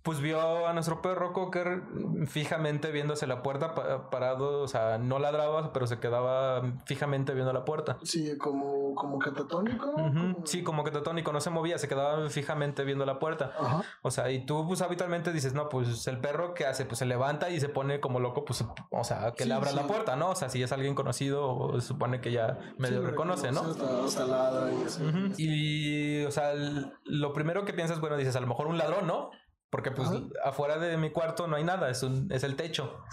Pues 0.04 0.20
vio 0.22 0.68
a 0.68 0.74
nuestro 0.74 1.02
perro 1.02 1.34
cocker 1.34 1.82
fijamente 2.28 2.92
viéndose 2.92 3.26
la 3.26 3.42
puerta, 3.42 3.74
pa- 3.74 4.12
parado, 4.12 4.62
o 4.62 4.68
sea, 4.68 5.00
no 5.00 5.18
ladraba, 5.18 5.74
pero 5.74 5.88
se 5.88 5.98
quedaba 5.98 6.62
fijamente 6.86 7.34
viendo 7.34 7.52
la 7.54 7.66
puerta. 7.66 7.98
Sí, 8.04 8.38
como, 8.38 8.85
como 8.96 9.20
catatónico. 9.20 9.90
Ujú. 9.92 9.98
como- 10.14 10.36
Sí, 10.48 10.64
como 10.64 10.84
que 10.84 10.92
tetónico, 10.92 11.32
no 11.34 11.42
se 11.42 11.50
movía, 11.50 11.78
se 11.78 11.88
quedaba 11.88 12.30
fijamente 12.30 12.84
viendo 12.84 13.06
la 13.06 13.20
puerta. 13.20 13.52
O 14.02 14.10
sea, 14.12 14.32
y 14.32 14.46
tú 14.46 14.66
pues 14.68 14.82
habitualmente 14.82 15.32
dices, 15.34 15.54
no, 15.54 15.70
pues 15.70 16.08
el 16.08 16.20
perro 16.20 16.54
que 16.54 16.66
hace, 16.66 16.86
pues 16.86 17.00
se 17.00 17.06
levanta 17.06 17.50
y 17.50 17.60
se 17.60 17.70
pone 17.70 18.00
como 18.00 18.20
loco, 18.20 18.46
pues, 18.46 18.64
o 18.92 19.04
sea, 19.04 19.32
que 19.34 19.44
Sí, 19.44 19.50
le 19.50 19.56
abra 19.56 19.72
sí. 19.72 19.76
la 19.76 19.84
puerta, 19.88 20.16
¿no? 20.16 20.30
O 20.32 20.36
sea, 20.36 20.50
si 20.50 20.64
es 20.64 20.72
alguien 20.72 20.96
conocido, 20.96 21.80
supone 21.82 22.22
que 22.22 22.32
ya 22.32 22.58
medio 22.78 23.02
Sí, 23.02 23.06
reconoce, 23.08 23.52
¿no? 23.52 23.62
Hasta, 23.62 24.04
hasta 24.06 24.26
ladra 24.26 24.72
y 24.74 24.84
así. 24.86 25.04
Ujú. 25.04 25.34
Y, 25.38 26.24
o 26.26 26.32
sea, 26.32 26.54
lo 27.04 27.34
primero 27.34 27.66
que 27.66 27.74
piensas, 27.74 28.00
bueno, 28.00 28.18
dices, 28.18 28.36
a 28.36 28.40
lo 28.40 28.48
mejor 28.48 28.68
un 28.68 28.78
ladrón, 28.78 29.08
¿no? 29.08 29.30
Porque 29.72 29.92
pues 29.92 30.10
afuera 30.46 30.78
de 30.78 30.96
mi 30.96 31.10
cuarto 31.10 31.48
no 31.48 31.58
hay 31.58 31.64
nada, 31.66 31.90
es, 31.90 32.02
un, 32.02 32.32
es 32.32 32.44
el 32.46 32.56
techo. 32.56 33.04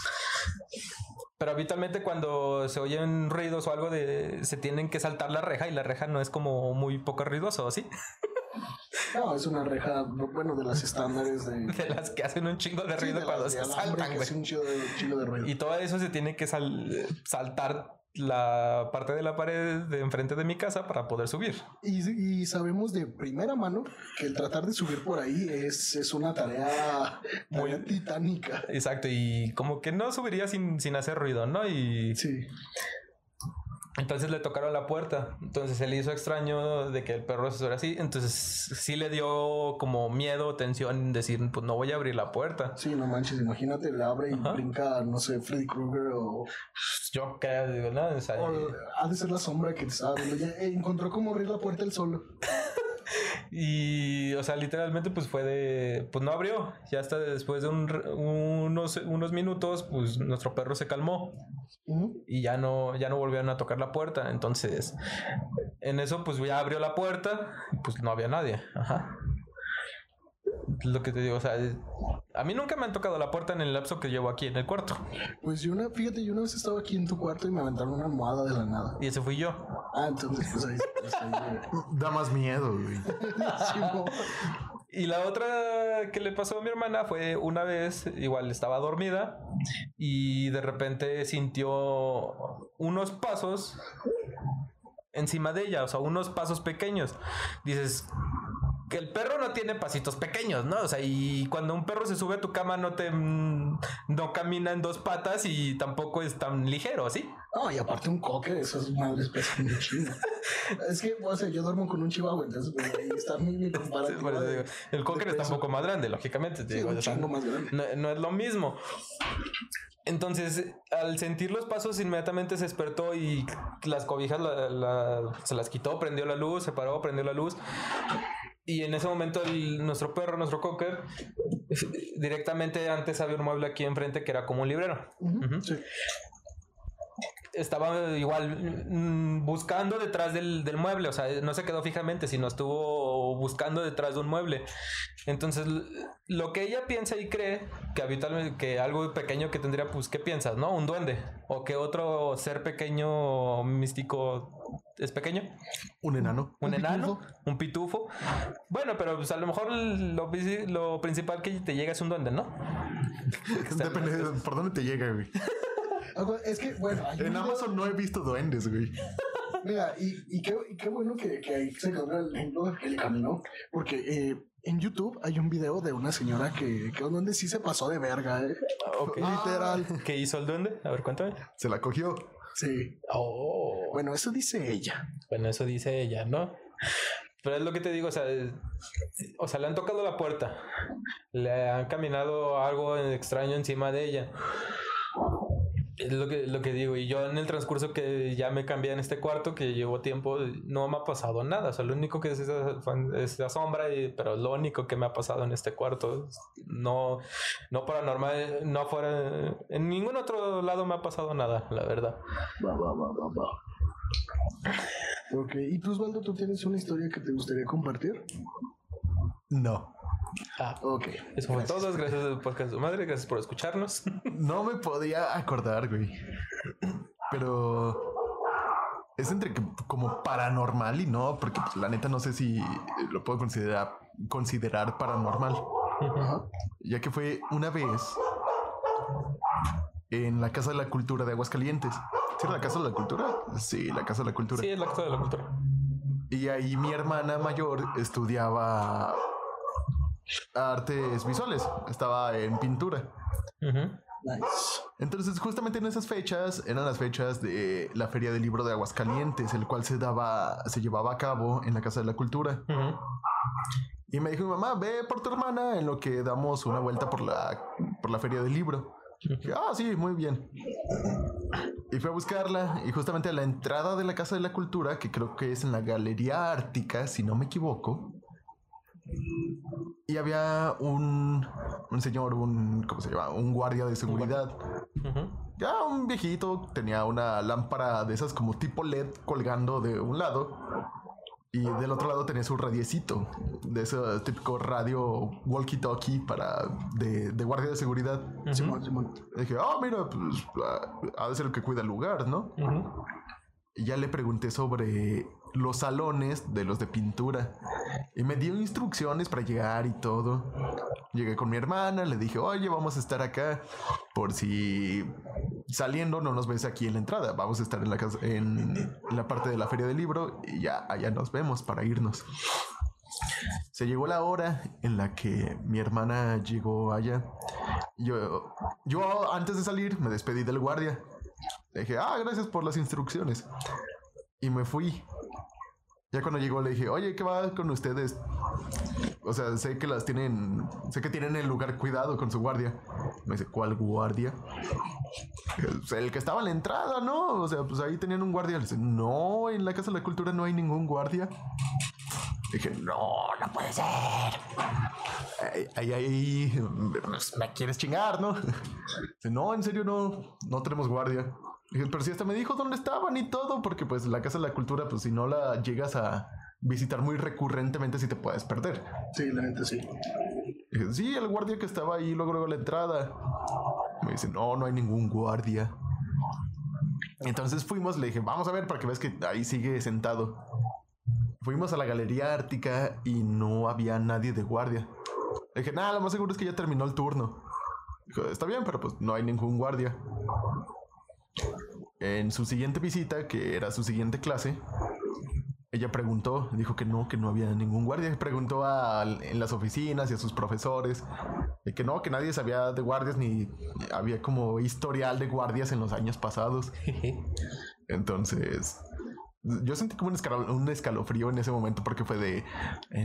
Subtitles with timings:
[1.43, 5.67] Pero habitualmente cuando se oyen ruidos o algo de se tienen que saltar la reja
[5.67, 7.85] y la reja no es como muy poco ruidoso, ¿sí?
[9.15, 11.67] No, es una reja, bueno, de las estándares de.
[11.85, 14.23] De las que hacen un chingo de sí, ruido de cuando se saltan, que güey.
[14.23, 15.47] hace un chido de, chido de ruido.
[15.49, 20.35] Y todo eso se tiene que sal- saltar la parte de la pared de enfrente
[20.35, 21.55] de mi casa para poder subir.
[21.83, 23.85] Y, y sabemos de primera mano
[24.19, 28.65] que el tratar de subir por ahí es, es una tarea, Muy- titánica.
[28.69, 31.67] Exacto, y como que no subiría sin, sin hacer ruido, ¿no?
[31.67, 32.47] Y Sí.
[33.99, 35.37] Entonces le tocaron la puerta.
[35.43, 37.97] Entonces se le hizo extraño de que el perro se subiera así.
[37.99, 42.77] Entonces sí le dio como miedo, tensión, decir, pues no voy a abrir la puerta.
[42.77, 44.53] Sí, no manches, imagínate, le abre y Ajá.
[44.53, 46.47] brinca, no sé, Freddy Krueger o,
[47.13, 48.69] Yo creo, digo, no, o sea, o
[48.99, 50.37] ha de ser la sombra que te estaba viendo.
[50.37, 52.25] Ya encontró cómo abrir la puerta él solo.
[53.55, 56.09] Y, o sea, literalmente, pues fue de.
[56.11, 56.73] Pues no abrió.
[56.91, 61.35] Ya hasta después de un unos, unos minutos, pues nuestro perro se calmó
[62.27, 64.31] y ya no, ya no volvieron a tocar la puerta.
[64.31, 64.95] Entonces,
[65.83, 68.63] en eso, pues ya abrió la puerta y pues no había nadie.
[68.75, 69.19] Ajá.
[70.85, 71.53] Lo que te digo, o sea,
[72.35, 74.57] a mí nunca me han tocado la puerta en el lapso que llevo aquí en
[74.57, 74.97] el cuarto.
[75.43, 77.95] Pues yo una, fíjate, yo una vez estaba aquí en tu cuarto y me aventaron
[77.95, 78.99] una almohada de la nada.
[79.01, 79.55] Y ese fui yo.
[79.95, 81.31] Ah, entonces pues ahí, pues, ahí
[81.93, 82.99] Da más miedo, güey.
[84.95, 85.47] Y la otra
[86.13, 89.41] que le pasó a mi hermana fue una vez, igual estaba dormida
[89.97, 93.81] y de repente sintió unos pasos
[95.15, 97.15] encima de ella, o sea, unos pasos pequeños.
[97.65, 98.07] Dices
[98.93, 100.83] que el perro no tiene pasitos pequeños, ¿no?
[100.83, 104.33] O sea, y cuando un perro se sube a tu cama no te mm, no
[104.35, 107.29] camina en dos patas y tampoco es tan ligero, ¿sí?
[107.55, 110.13] No, y aparte un cocker, esas madres pesan un chingo.
[110.91, 113.73] Es que, o sea, yo duermo con un chihuahua, entonces pues, ahí está mi, mi
[113.73, 114.31] comparativa.
[114.41, 116.65] de- digo, el cocker de está un poco más grande, lógicamente.
[116.65, 117.71] te Sí, digo, un o sea, chingo más grande.
[117.73, 118.77] no, no es lo mismo.
[120.05, 123.47] Entonces, al sentir los pasos, inmediatamente se despertó y
[123.85, 127.57] las cobijas la- la- se las quitó, prendió la luz, se paró, prendió la luz.
[128.65, 131.01] Y en ese momento el- nuestro perro, nuestro cocker,
[132.17, 135.13] directamente antes había un mueble aquí enfrente que era como un librero.
[135.63, 135.75] Sí.
[137.55, 142.47] Estaba igual mm, buscando detrás del, del mueble, o sea, no se quedó fijamente, sino
[142.47, 144.63] estuvo buscando detrás de un mueble.
[145.27, 145.67] Entonces,
[146.27, 150.19] lo que ella piensa y cree que habitualmente, que algo pequeño que tendría, pues, ¿qué
[150.19, 150.75] piensas, no?
[150.75, 151.19] Un duende.
[151.47, 154.62] O que otro ser pequeño místico
[154.99, 155.43] es pequeño.
[156.03, 156.57] Un enano.
[156.61, 157.43] Un, Un enano, pitufo.
[157.47, 158.09] un pitufo.
[158.69, 162.09] Bueno, pero pues a lo mejor lo, princi- lo principal que te llega es un
[162.09, 162.47] duende, ¿no?
[163.77, 165.31] Depende de por dónde te llega, güey.
[166.45, 168.93] Es que, bueno, hay un En video- Amazon no he visto duendes, güey.
[169.65, 172.77] Mira, y, y, qué, y qué bueno que, que ahí se quedó el ejemplo del
[172.83, 173.97] el camino, porque
[174.31, 177.89] eh, en YouTube hay un video de una señora que, que donde sí se pasó
[177.89, 178.57] de verga, eh.
[179.17, 179.87] Literal.
[180.05, 180.81] ¿Qué hizo el duende?
[180.85, 181.35] A ver, cuéntame.
[181.57, 182.15] Se la cogió.
[182.55, 182.99] Sí.
[183.11, 183.89] Oh.
[183.93, 185.09] Bueno, eso dice ella.
[185.29, 186.55] Bueno, eso dice ella, ¿no?
[187.43, 188.51] Pero es lo que te digo, o sea, es-
[189.39, 190.57] o sea, le han tocado la puerta,
[191.33, 194.31] le han caminado algo extraño encima de ella.
[196.03, 198.93] Es lo que, lo que digo, y yo en el transcurso que ya me cambié
[198.93, 201.69] en este cuarto, que llevo tiempo, no me ha pasado nada.
[201.71, 202.77] O sea, lo único que es esa,
[203.17, 206.29] esa sombra, y- pero lo único que me ha pasado en este cuarto,
[206.67, 207.19] no,
[207.71, 212.19] no paranormal, no fuera, en ningún otro lado me ha pasado nada, la verdad.
[212.65, 213.63] Va, va, va, va, va.
[215.35, 218.23] Ok, y tú, Osvaldo, ¿tú tienes una historia que te gustaría compartir?
[219.51, 219.95] No.
[220.59, 221.07] Ah, Ok.
[221.37, 221.79] Eso fue gracias.
[221.81, 221.93] todo.
[221.93, 223.05] Gracias al podcast de su madre.
[223.07, 224.05] Gracias por escucharnos.
[224.25, 226.11] No me podía acordar, güey.
[227.31, 227.97] Pero
[229.17, 232.61] es entre que como paranormal y no, porque pues, la neta no sé si
[233.11, 233.99] lo puedo considerar
[234.29, 235.55] considerar paranormal,
[236.81, 238.15] ya que fue una vez
[240.11, 241.95] en la Casa de la Cultura de Aguascalientes.
[241.95, 243.25] ¿Sí era la Casa de la Cultura?
[243.57, 244.61] Sí, la Casa de la Cultura.
[244.61, 245.45] Sí, es la cosa de la cultura.
[246.29, 249.15] Y ahí mi hermana mayor estudiaba
[250.55, 253.13] artes visuales, estaba en pintura.
[253.61, 254.83] Nice.
[254.99, 259.53] Entonces, justamente en esas fechas eran las fechas de la Feria del Libro de Aguascalientes,
[259.55, 262.63] el cual se daba, se llevaba a cabo en la Casa de la Cultura.
[264.09, 267.11] Y me dijo mi mamá, ve por tu hermana en lo que damos una vuelta
[267.11, 267.59] por la,
[268.01, 268.97] por la Feria del Libro.
[269.25, 270.51] Dije, ah, sí, muy bien.
[271.93, 274.99] Y fui a buscarla y justamente a la entrada de la Casa de la Cultura,
[274.99, 278.13] que creo que es en la Galería Ártica, si no me equivoco.
[280.07, 281.47] Y había un,
[281.91, 283.31] un señor, un, ¿cómo se llama?
[283.31, 284.57] Un guardia de seguridad.
[285.59, 290.59] Ya un viejito tenía una lámpara de esas como tipo LED colgando de un lado.
[291.55, 293.29] Y del otro lado tenía su radiecito,
[293.63, 298.23] de ese típico radio walkie-talkie para de, de guardia de seguridad.
[298.53, 299.13] Simón, Simón.
[299.37, 302.55] Y dije, ah, mira, pues ah, ha de ser el que cuida el lugar, ¿no?
[303.75, 307.53] Y ya le pregunté sobre los salones de los de pintura.
[308.15, 310.53] Y me dio instrucciones para llegar y todo.
[311.13, 313.63] Llegué con mi hermana, le dije, oye, vamos a estar acá.
[314.15, 315.05] Por si
[315.69, 317.33] saliendo no nos ves aquí en la entrada.
[317.33, 320.61] Vamos a estar en la, casa, en la parte de la feria del libro y
[320.61, 322.25] ya allá nos vemos para irnos.
[323.71, 327.25] Se llegó la hora en la que mi hermana llegó allá.
[327.97, 331.03] Yo, yo antes de salir me despedí del guardia.
[331.73, 333.47] Le dije, ah, gracias por las instrucciones.
[334.41, 335.03] Y me fui.
[336.13, 338.19] Ya cuando llegó le dije, oye, ¿qué va con ustedes?
[339.23, 342.79] O sea, sé que las tienen, sé que tienen el lugar cuidado con su guardia.
[343.25, 344.35] Me dice, ¿cuál guardia?
[345.57, 347.41] "Pues, El que estaba en la entrada, ¿no?
[347.41, 348.59] O sea, pues ahí tenían un guardia.
[348.59, 351.31] Le dice, no, en la Casa de la Cultura no hay ningún guardia.
[352.53, 353.85] Dije, no, no puede ser.
[355.55, 356.63] Ahí, ahí, ahí,
[357.07, 358.35] pues, me quieres chingar, ¿no?
[359.15, 361.33] Dice, no, en serio, no, no tenemos guardia.
[361.73, 364.47] Dije, pero si hasta me dijo dónde estaban y todo, porque pues la Casa de
[364.47, 366.29] la Cultura, pues si no la llegas a
[366.61, 368.85] visitar muy recurrentemente, sí te puedes perder.
[369.15, 369.81] Sí, la neta sí.
[370.71, 373.13] Dije, sí, el guardia que estaba ahí, luego, luego la entrada.
[374.03, 375.75] Me dice, no, no hay ningún guardia.
[377.21, 380.37] Entonces fuimos, le dije, vamos a ver para que veas que ahí sigue sentado.
[381.41, 384.89] Fuimos a la galería ártica y no había nadie de guardia.
[385.55, 387.43] Le dije, nada, lo más seguro es que ya terminó el turno.
[388.07, 389.97] Dijo, está bien, pero pues no hay ningún guardia.
[392.03, 394.57] En su siguiente visita, que era su siguiente clase,
[395.71, 398.19] ella preguntó, dijo que no, que no había ningún guardia.
[398.19, 401.05] Preguntó a, en las oficinas y a sus profesores,
[401.65, 403.49] y que no, que nadie sabía de guardias ni
[403.93, 406.73] había como historial de guardias en los años pasados.
[407.87, 408.81] Entonces,
[409.45, 412.45] yo sentí como un, escalo- un escalofrío en ese momento porque fue de,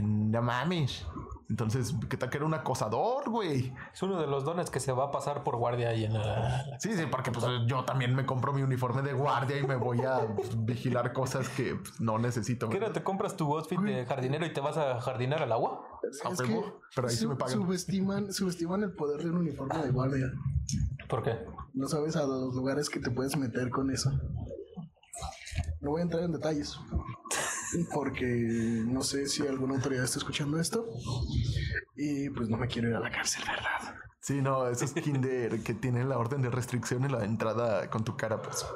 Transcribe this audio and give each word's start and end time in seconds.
no 0.02 0.42
mames. 0.42 1.04
Entonces, 1.50 1.94
¿qué 2.10 2.16
tal 2.18 2.28
que 2.28 2.36
era 2.36 2.44
un 2.46 2.52
acosador, 2.52 3.30
güey? 3.30 3.72
Es 3.92 4.02
uno 4.02 4.20
de 4.20 4.26
los 4.26 4.44
dones 4.44 4.68
que 4.68 4.80
se 4.80 4.92
va 4.92 5.04
a 5.06 5.10
pasar 5.10 5.42
por 5.44 5.56
guardia 5.56 5.88
ahí 5.88 6.04
en 6.04 6.12
la. 6.12 6.20
la- 6.20 6.78
Sí, 6.80 6.92
sí, 6.94 7.04
porque 7.10 7.32
pues 7.32 7.46
yo 7.66 7.84
también 7.84 8.14
me 8.14 8.26
compro 8.26 8.52
mi 8.52 8.62
uniforme 8.62 9.00
de 9.02 9.14
guardia 9.14 9.58
y 9.58 9.66
me 9.66 9.76
voy 9.76 10.02
a 10.02 10.26
pues, 10.36 10.62
vigilar 10.64 11.12
cosas 11.14 11.48
que 11.48 11.74
pues, 11.76 12.00
no 12.00 12.18
necesito. 12.18 12.68
¿Qué 12.68 12.78
no 12.78 12.92
te 12.92 13.02
compras 13.02 13.34
tu 13.36 13.50
outfit 13.56 13.80
de 13.80 14.04
jardinero 14.04 14.44
y 14.44 14.52
te 14.52 14.60
vas 14.60 14.76
a 14.76 15.00
jardinar 15.00 15.42
al 15.42 15.50
agua? 15.52 15.80
Es 16.02 16.20
que 16.40 16.62
pero 16.94 17.08
ahí 17.08 17.14
sí 17.14 17.22
su- 17.22 17.28
me 17.30 17.36
pagan. 17.36 17.54
Subestiman, 17.54 18.32
subestiman 18.32 18.82
el 18.82 18.92
poder 18.92 19.22
de 19.24 19.30
un 19.30 19.38
uniforme 19.38 19.78
de 19.82 19.90
guardia. 19.90 20.26
¿Por 21.08 21.22
qué? 21.22 21.36
No 21.72 21.88
sabes 21.88 22.14
a 22.16 22.24
los 22.26 22.54
lugares 22.54 22.90
que 22.90 23.00
te 23.00 23.10
puedes 23.10 23.36
meter 23.38 23.70
con 23.70 23.90
eso. 23.90 24.10
No 25.80 25.90
voy 25.90 26.00
a 26.00 26.04
entrar 26.04 26.22
en 26.22 26.32
detalles. 26.32 26.78
Porque 27.92 28.24
no 28.86 29.02
sé 29.02 29.26
si 29.26 29.46
alguna 29.46 29.74
autoridad 29.74 30.04
está 30.04 30.18
escuchando 30.18 30.58
esto. 30.58 30.86
Y 31.96 32.30
pues 32.30 32.48
no 32.48 32.56
me 32.56 32.66
quiero 32.66 32.88
ir 32.88 32.94
a 32.94 33.00
la 33.00 33.10
cárcel, 33.10 33.44
¿verdad? 33.46 33.96
Sí, 34.20 34.42
no, 34.42 34.68
esos 34.68 34.92
kinder 34.92 35.62
que 35.62 35.74
tienen 35.74 36.08
la 36.08 36.18
orden 36.18 36.42
de 36.42 36.50
restricción 36.50 37.04
en 37.04 37.12
la 37.12 37.24
entrada 37.24 37.88
con 37.88 38.04
tu 38.04 38.16
cara, 38.16 38.42
pues 38.42 38.66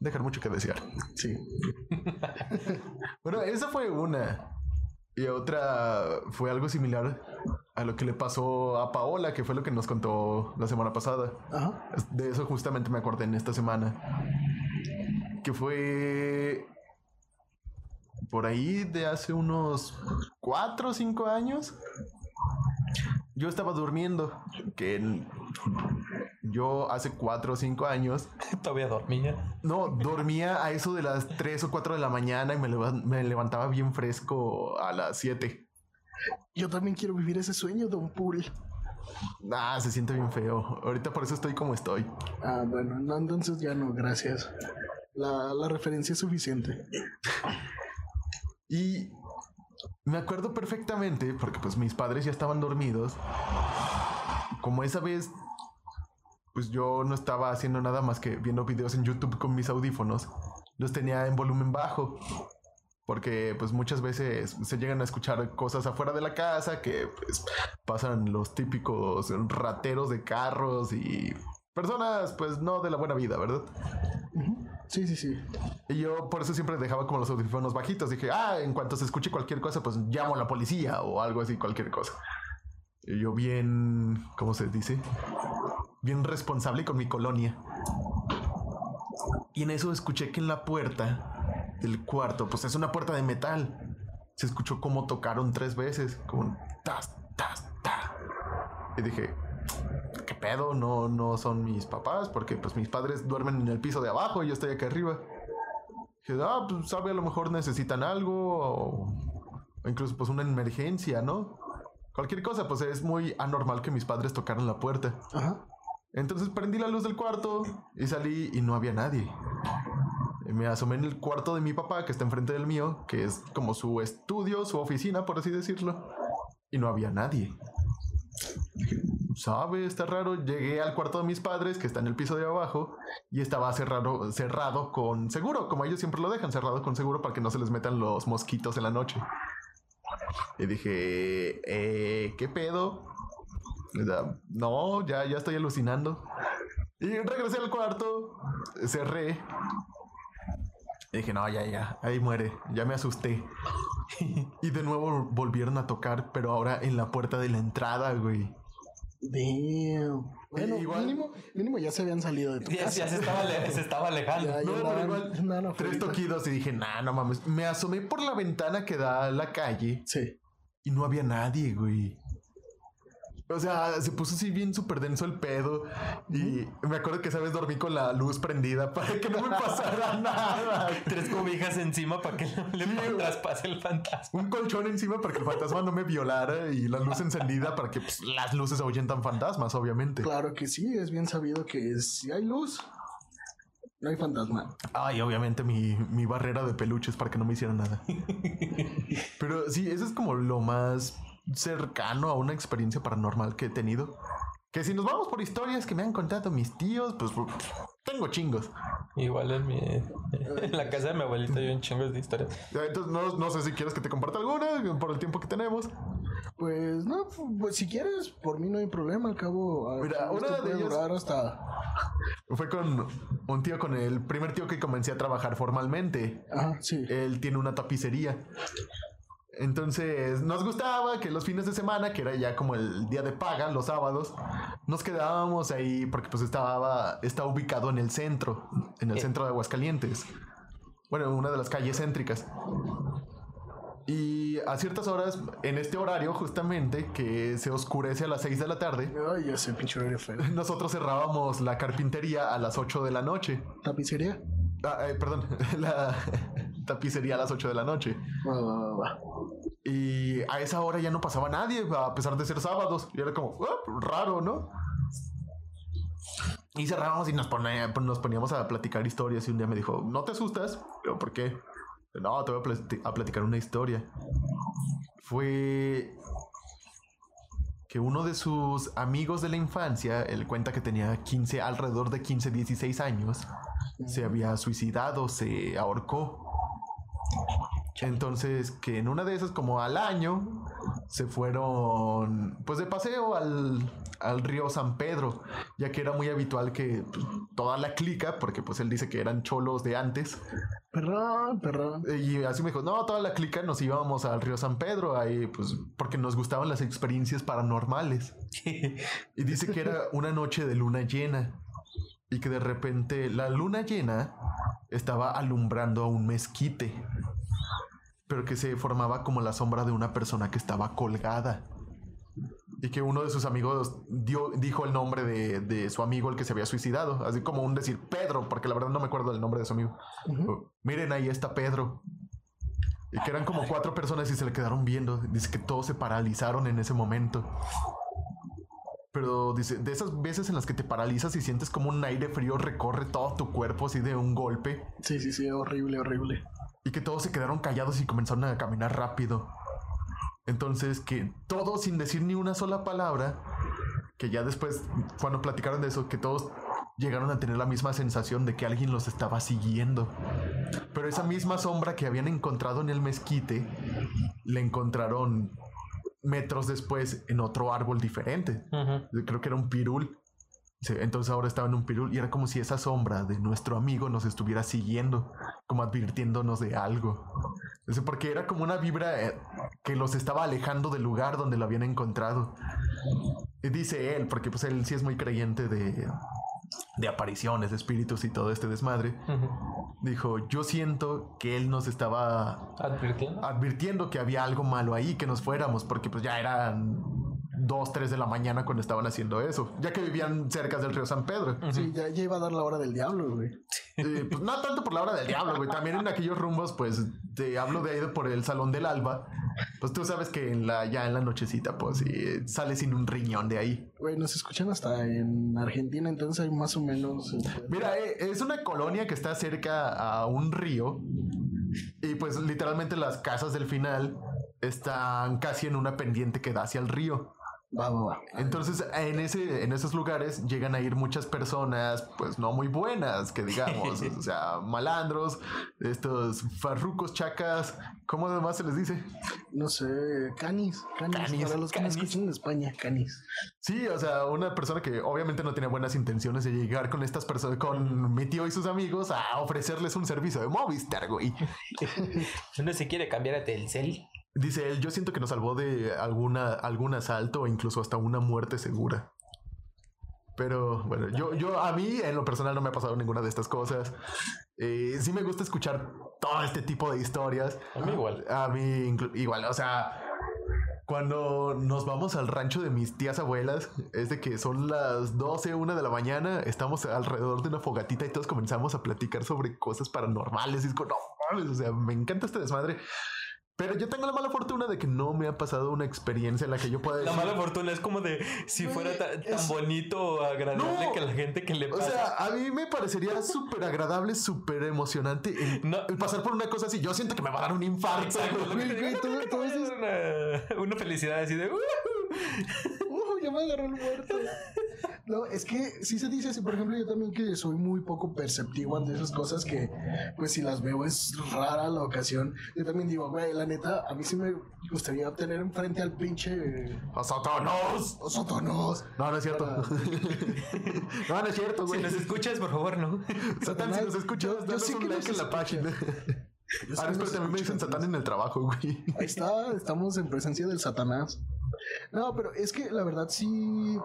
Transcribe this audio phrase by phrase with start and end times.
[0.00, 0.82] dejan mucho que desear.
[1.14, 1.36] Sí.
[3.22, 4.48] Bueno, esa fue una.
[5.14, 7.22] Y otra fue algo similar
[7.74, 10.92] a lo que le pasó a Paola, que fue lo que nos contó la semana
[10.92, 11.32] pasada.
[11.52, 11.90] Ajá.
[12.10, 13.94] De eso justamente me acordé en esta semana.
[15.42, 16.66] Que fue
[18.30, 19.98] por ahí de hace unos
[20.40, 21.74] cuatro o cinco años.
[23.34, 24.32] Yo estaba durmiendo,
[24.76, 25.26] que en-
[26.42, 28.28] yo hace cuatro o cinco años,
[28.62, 29.56] Todavía dormía.
[29.62, 33.66] no, dormía a eso de las 3 o 4 de la mañana y me levantaba
[33.68, 35.66] bien fresco a las 7.
[36.54, 38.44] Yo también quiero vivir ese sueño, Don Pool.
[39.50, 40.78] Ah, se siente bien feo.
[40.84, 42.06] Ahorita por eso estoy como estoy.
[42.44, 44.48] Ah, bueno, no, entonces ya no, gracias.
[45.14, 46.86] La, referencia es suficiente.
[48.68, 49.10] Y
[50.04, 53.14] me acuerdo perfectamente, porque pues mis padres ya estaban dormidos.
[54.60, 55.30] Como esa vez,
[56.54, 60.28] pues yo no estaba haciendo nada más que viendo videos en YouTube con mis audífonos.
[60.78, 62.18] Los tenía en volumen bajo.
[63.04, 67.44] Porque pues muchas veces se llegan a escuchar cosas afuera de la casa que pues
[67.84, 71.34] pasan los típicos rateros de carros y
[71.74, 73.64] personas pues no de la buena vida, ¿verdad?
[74.92, 75.40] Sí, sí, sí.
[75.88, 78.10] Y yo por eso siempre dejaba como los audífonos bajitos.
[78.10, 81.40] Dije, ah, en cuanto se escuche cualquier cosa, pues llamo a la policía o algo
[81.40, 82.12] así, cualquier cosa.
[83.02, 85.00] Y yo bien, ¿cómo se dice?
[86.02, 87.56] Bien responsable con mi colonia.
[89.54, 93.22] Y en eso escuché que en la puerta del cuarto, pues es una puerta de
[93.22, 93.96] metal.
[94.36, 98.10] Se escuchó como tocaron tres veces, como tas, tas, tas.
[98.98, 99.41] Y dije, ¿qué
[100.42, 100.74] pedo?
[100.74, 104.42] No, no son mis papás, porque pues mis padres duermen en el piso de abajo
[104.42, 105.18] y yo estoy acá arriba.
[106.26, 109.06] Dije, ah, pues sabe, a lo mejor necesitan algo o,
[109.82, 111.58] o incluso pues una emergencia, ¿no?
[112.14, 115.18] Cualquier cosa, pues es muy anormal que mis padres tocaran la puerta.
[115.32, 115.64] Ajá.
[116.12, 117.62] Entonces prendí la luz del cuarto
[117.96, 119.32] y salí y no había nadie.
[120.44, 123.42] Me asomé en el cuarto de mi papá, que está enfrente del mío, que es
[123.54, 126.10] como su estudio, su oficina, por así decirlo.
[126.70, 127.56] Y no había nadie.
[129.34, 130.34] Sabe, está raro.
[130.44, 132.96] Llegué al cuarto de mis padres, que está en el piso de abajo,
[133.30, 137.34] y estaba cerrado, cerrado con seguro, como ellos siempre lo dejan, cerrado con seguro para
[137.34, 139.20] que no se les metan los mosquitos en la noche.
[140.58, 143.06] Y dije, eh, ¿qué pedo?
[144.48, 146.24] No, ya, ya estoy alucinando.
[147.00, 148.38] Y regresé al cuarto,
[148.86, 149.40] cerré.
[151.14, 153.44] Y dije, no, ya, ya, ahí muere, ya me asusté.
[154.62, 158.50] y de nuevo volvieron a tocar, pero ahora en la puerta de la entrada, güey.
[159.20, 160.30] Damn.
[160.50, 162.96] Bueno, Igual- mínimo, mínimo ya se habían salido de tu Ya, casa.
[163.00, 164.48] ya se, estaba se estaba alejando.
[164.48, 167.46] Ya, ya No, pero igual, Tres toquidos y dije, nah, no mames.
[167.46, 170.40] Me asomé por la ventana que da a la calle Sí.
[170.82, 172.16] y no había nadie, güey.
[173.54, 175.84] O sea, se puso así bien súper denso el pedo.
[176.30, 179.50] Y me acuerdo que esa vez dormí con la luz prendida para que no me
[179.50, 180.88] pasara nada.
[181.04, 184.40] Tres cobijas encima para que no le Sí, traspase el fantasma.
[184.40, 187.90] Un colchón encima para que el fantasma no me violara y la luz encendida para
[187.90, 190.22] que pues, las luces ahuyentan fantasmas, obviamente.
[190.22, 192.80] Claro que sí, es bien sabido que si hay luz,
[194.00, 194.76] no hay fantasma.
[194.92, 198.02] Ay, obviamente mi, mi barrera de peluches para que no me hicieran nada.
[199.38, 201.16] Pero sí, eso es como lo más
[201.54, 204.16] cercano a una experiencia paranormal que he tenido.
[204.70, 207.30] Que si nos vamos por historias que me han contado mis tíos, pues
[208.04, 208.70] tengo chingos.
[209.16, 209.78] Igual en mi.
[210.62, 212.58] En la casa de mi abuelita hay un chingo de historias.
[212.72, 214.66] Entonces no, no sé si quieres que te comparta alguna
[214.98, 215.88] por el tiempo que tenemos.
[216.56, 217.26] Pues no,
[217.60, 219.28] pues si quieres, por mí no hay problema.
[219.28, 221.60] Al cabo, a- Mira, una de puede ellas- durar hasta.
[222.48, 223.06] Fue con
[223.48, 226.46] un tío, con el primer tío que comencé a trabajar formalmente.
[226.50, 227.04] Ajá, sí.
[227.08, 228.46] Él tiene una tapicería.
[229.58, 233.32] Entonces nos gustaba que los fines de semana, que era ya como el día de
[233.32, 234.34] paga, los sábados,
[234.86, 238.68] nos quedábamos ahí porque pues estaba, está ubicado en el centro,
[239.00, 239.20] en el Eh.
[239.20, 240.24] centro de Aguascalientes.
[241.10, 242.46] Bueno, en una de las calles céntricas.
[244.06, 248.66] Y a ciertas horas, en este horario justamente, que se oscurece a las 6 de
[248.66, 250.36] la tarde, Ay, sé, pinche horario feo.
[250.52, 253.62] nosotros cerrábamos la carpintería a las 8 de la noche.
[253.84, 254.40] ¿Tapicería?
[254.82, 255.46] Ah, eh, perdón,
[255.78, 256.16] la
[256.94, 258.16] tapicería a las 8 de la noche.
[259.84, 263.08] Y a esa hora ya no pasaba nadie, a pesar de ser sábados.
[263.14, 264.70] Y era como, "Ah, raro, ¿no?
[266.74, 269.46] Y cerrábamos y nos, pone- nos poníamos a platicar historias.
[269.48, 270.80] Y un día me dijo, ¿no te asustas?
[271.04, 271.56] Yo, ¿por qué?
[272.14, 274.04] No, te voy a, plati- a platicar una historia.
[275.22, 276.16] Fue
[277.88, 282.22] que uno de sus amigos de la infancia, él cuenta que tenía 15, alrededor de
[282.22, 283.46] 15, 16 años,
[284.06, 286.41] se había suicidado, se ahorcó.
[288.00, 290.64] Entonces, que en una de esas, como al año,
[291.08, 295.42] se fueron, pues de paseo al, al río San Pedro,
[295.78, 299.20] ya que era muy habitual que pues, toda la clica, porque pues él dice que
[299.20, 300.40] eran cholos de antes,
[300.90, 302.04] Perrón, perrón.
[302.18, 305.46] y así me dijo, no, toda la clica nos íbamos al río San Pedro, ahí
[305.46, 308.34] pues porque nos gustaban las experiencias paranormales.
[309.36, 311.58] Y dice que era una noche de luna llena.
[312.28, 314.34] Y que de repente la luna llena
[314.90, 316.94] estaba alumbrando a un mezquite.
[318.32, 321.68] Pero que se formaba como la sombra de una persona que estaba colgada.
[322.80, 326.36] Y que uno de sus amigos dio, dijo el nombre de, de su amigo, el
[326.36, 327.26] que se había suicidado.
[327.26, 329.74] Así como un decir Pedro, porque la verdad no me acuerdo del nombre de su
[329.74, 329.98] amigo.
[330.28, 330.70] Ujú.
[330.82, 332.04] Miren, ahí está Pedro.
[333.12, 335.18] Y que eran como cuatro personas y se le quedaron viendo.
[335.18, 337.44] Dice que todos se paralizaron en ese momento.
[339.12, 342.30] Pero dice, de esas veces en las que te paralizas y sientes como un aire
[342.30, 344.86] frío recorre todo tu cuerpo así de un golpe.
[345.02, 346.42] Sí, sí, sí, horrible, horrible.
[346.84, 349.48] Y que todos se quedaron callados y comenzaron a caminar rápido.
[350.46, 353.40] Entonces que todos sin decir ni una sola palabra,
[354.18, 354.84] que ya después
[355.20, 356.50] cuando platicaron de eso, que todos
[356.98, 360.08] llegaron a tener la misma sensación de que alguien los estaba siguiendo.
[360.92, 363.66] Pero esa misma sombra que habían encontrado en el mezquite,
[364.44, 365.52] la encontraron
[366.22, 368.64] metros después en otro árbol diferente.
[369.26, 370.18] Creo que era un pirul.
[370.82, 373.76] Sí, entonces ahora estaba en un pirul y era como si esa sombra de nuestro
[373.76, 375.32] amigo nos estuviera siguiendo,
[375.68, 377.24] como advirtiéndonos de algo.
[378.04, 379.38] Porque era como una vibra eh,
[379.84, 382.56] que los estaba alejando del lugar donde lo habían encontrado.
[383.62, 386.08] Y dice él, porque pues él sí es muy creyente de,
[386.96, 389.14] de apariciones, de espíritus y todo este desmadre.
[390.02, 393.44] Dijo, yo siento que él nos estaba Advirtiendo.
[393.44, 397.04] advirtiendo que había algo malo ahí, que nos fuéramos, porque pues ya eran
[397.72, 401.06] 2, 3 de la mañana cuando estaban haciendo eso, ya que vivían cerca del río
[401.06, 401.56] San Pedro.
[401.72, 403.50] Sí, ya, ya iba a dar la hora del diablo, güey.
[403.96, 407.02] Eh, pues no tanto por la hora del diablo, güey, también en aquellos rumbos, pues
[407.34, 409.26] te hablo de ahí de por el Salón del Alba,
[409.80, 413.06] pues tú sabes que en la, ya en la nochecita, pues sí, sales sin un
[413.06, 413.90] riñón de ahí.
[413.98, 417.32] Güey, nos escuchan hasta en Argentina, entonces hay más o menos.
[417.34, 421.00] eh, Mira, eh, es una colonia que está cerca a un río
[422.02, 424.16] y pues literalmente las casas del final
[424.60, 427.34] están casi en una pendiente que da hacia el río.
[427.78, 428.20] Va, va, va.
[428.34, 433.32] Entonces, en ese, en esos lugares llegan a ir muchas personas, pues no muy buenas,
[433.32, 435.38] que digamos, o sea, malandros,
[435.80, 439.02] estos farrucos, chacas, ¿cómo además se les dice?
[439.52, 439.86] No sé,
[440.36, 441.96] canis, canis, Canis, para los que canis.
[441.96, 443.24] no escuchan en España, canis.
[443.60, 447.24] Sí, o sea, una persona que obviamente no tenía buenas intenciones de llegar con estas
[447.24, 451.32] personas, con mi tío y sus amigos a ofrecerles un servicio de Movistar, güey.
[452.58, 454.08] Uno se quiere cambiar a Telcel.
[454.34, 458.18] Dice él, yo siento que nos salvó de alguna, algún asalto o incluso hasta una
[458.20, 459.12] muerte segura.
[460.36, 463.28] Pero bueno, yo, yo a mí en lo personal no me ha pasado ninguna de
[463.28, 463.92] estas cosas.
[464.56, 467.58] Eh, sí me gusta escuchar todo este tipo de historias.
[467.74, 468.24] A mí igual.
[468.30, 470.00] A mí igual, o sea,
[470.86, 475.54] cuando nos vamos al rancho de mis tías abuelas, es de que son las 12,
[475.54, 479.58] 1 de la mañana, estamos alrededor de una fogatita y todos comenzamos a platicar sobre
[479.58, 480.64] cosas paranormales.
[480.64, 480.96] Y es como, no
[481.30, 482.78] mames, o sea, me encanta este desmadre.
[483.56, 486.50] Pero yo tengo la mala fortuna de que no me ha pasado una experiencia en
[486.50, 487.16] la que yo pueda La decir.
[487.26, 490.92] mala fortuna es como de si fuera ta- tan es- bonito o agradable No.
[490.92, 491.90] que la gente que le O pasa.
[491.90, 495.78] sea, a mí me parecería súper agradable, súper emocionante el, No.
[495.86, 496.80] el pasar por una cosa así.
[496.80, 498.04] Yo siento que me va a dar un infarto.
[498.06, 499.00] Exacto, lo que te digo,
[499.78, 501.50] una, una felicidad así de.
[501.50, 501.56] "Uh".
[501.56, 502.81] Uh,
[503.22, 504.14] ya me agarró el muerto.
[505.04, 508.14] No, es que sí se dice así, por ejemplo, yo también que soy muy poco
[508.14, 509.68] perceptivo ante esas cosas que,
[510.16, 512.34] pues si las veo es rara la ocasión.
[512.54, 514.32] Yo también digo, güey, la neta, a mí sí me
[514.70, 517.02] gustaría tener enfrente al pinche ¡A!
[517.04, 518.84] Sotonos.
[518.96, 519.44] No, no es cierto.
[519.44, 519.56] Para-
[521.08, 521.82] no, no es cierto, Si güey.
[521.82, 523.00] nos escuchas, por favor, no.
[523.44, 525.74] Satán, si nos escuchas, Yo- yo sé un que like nos en la página.
[526.78, 528.84] Ah, mí me dicen Satán en el trabajo, güey.
[528.98, 531.20] Ahí está, estamos en presencia del Satanás.
[531.90, 533.78] No, pero es que la verdad sí,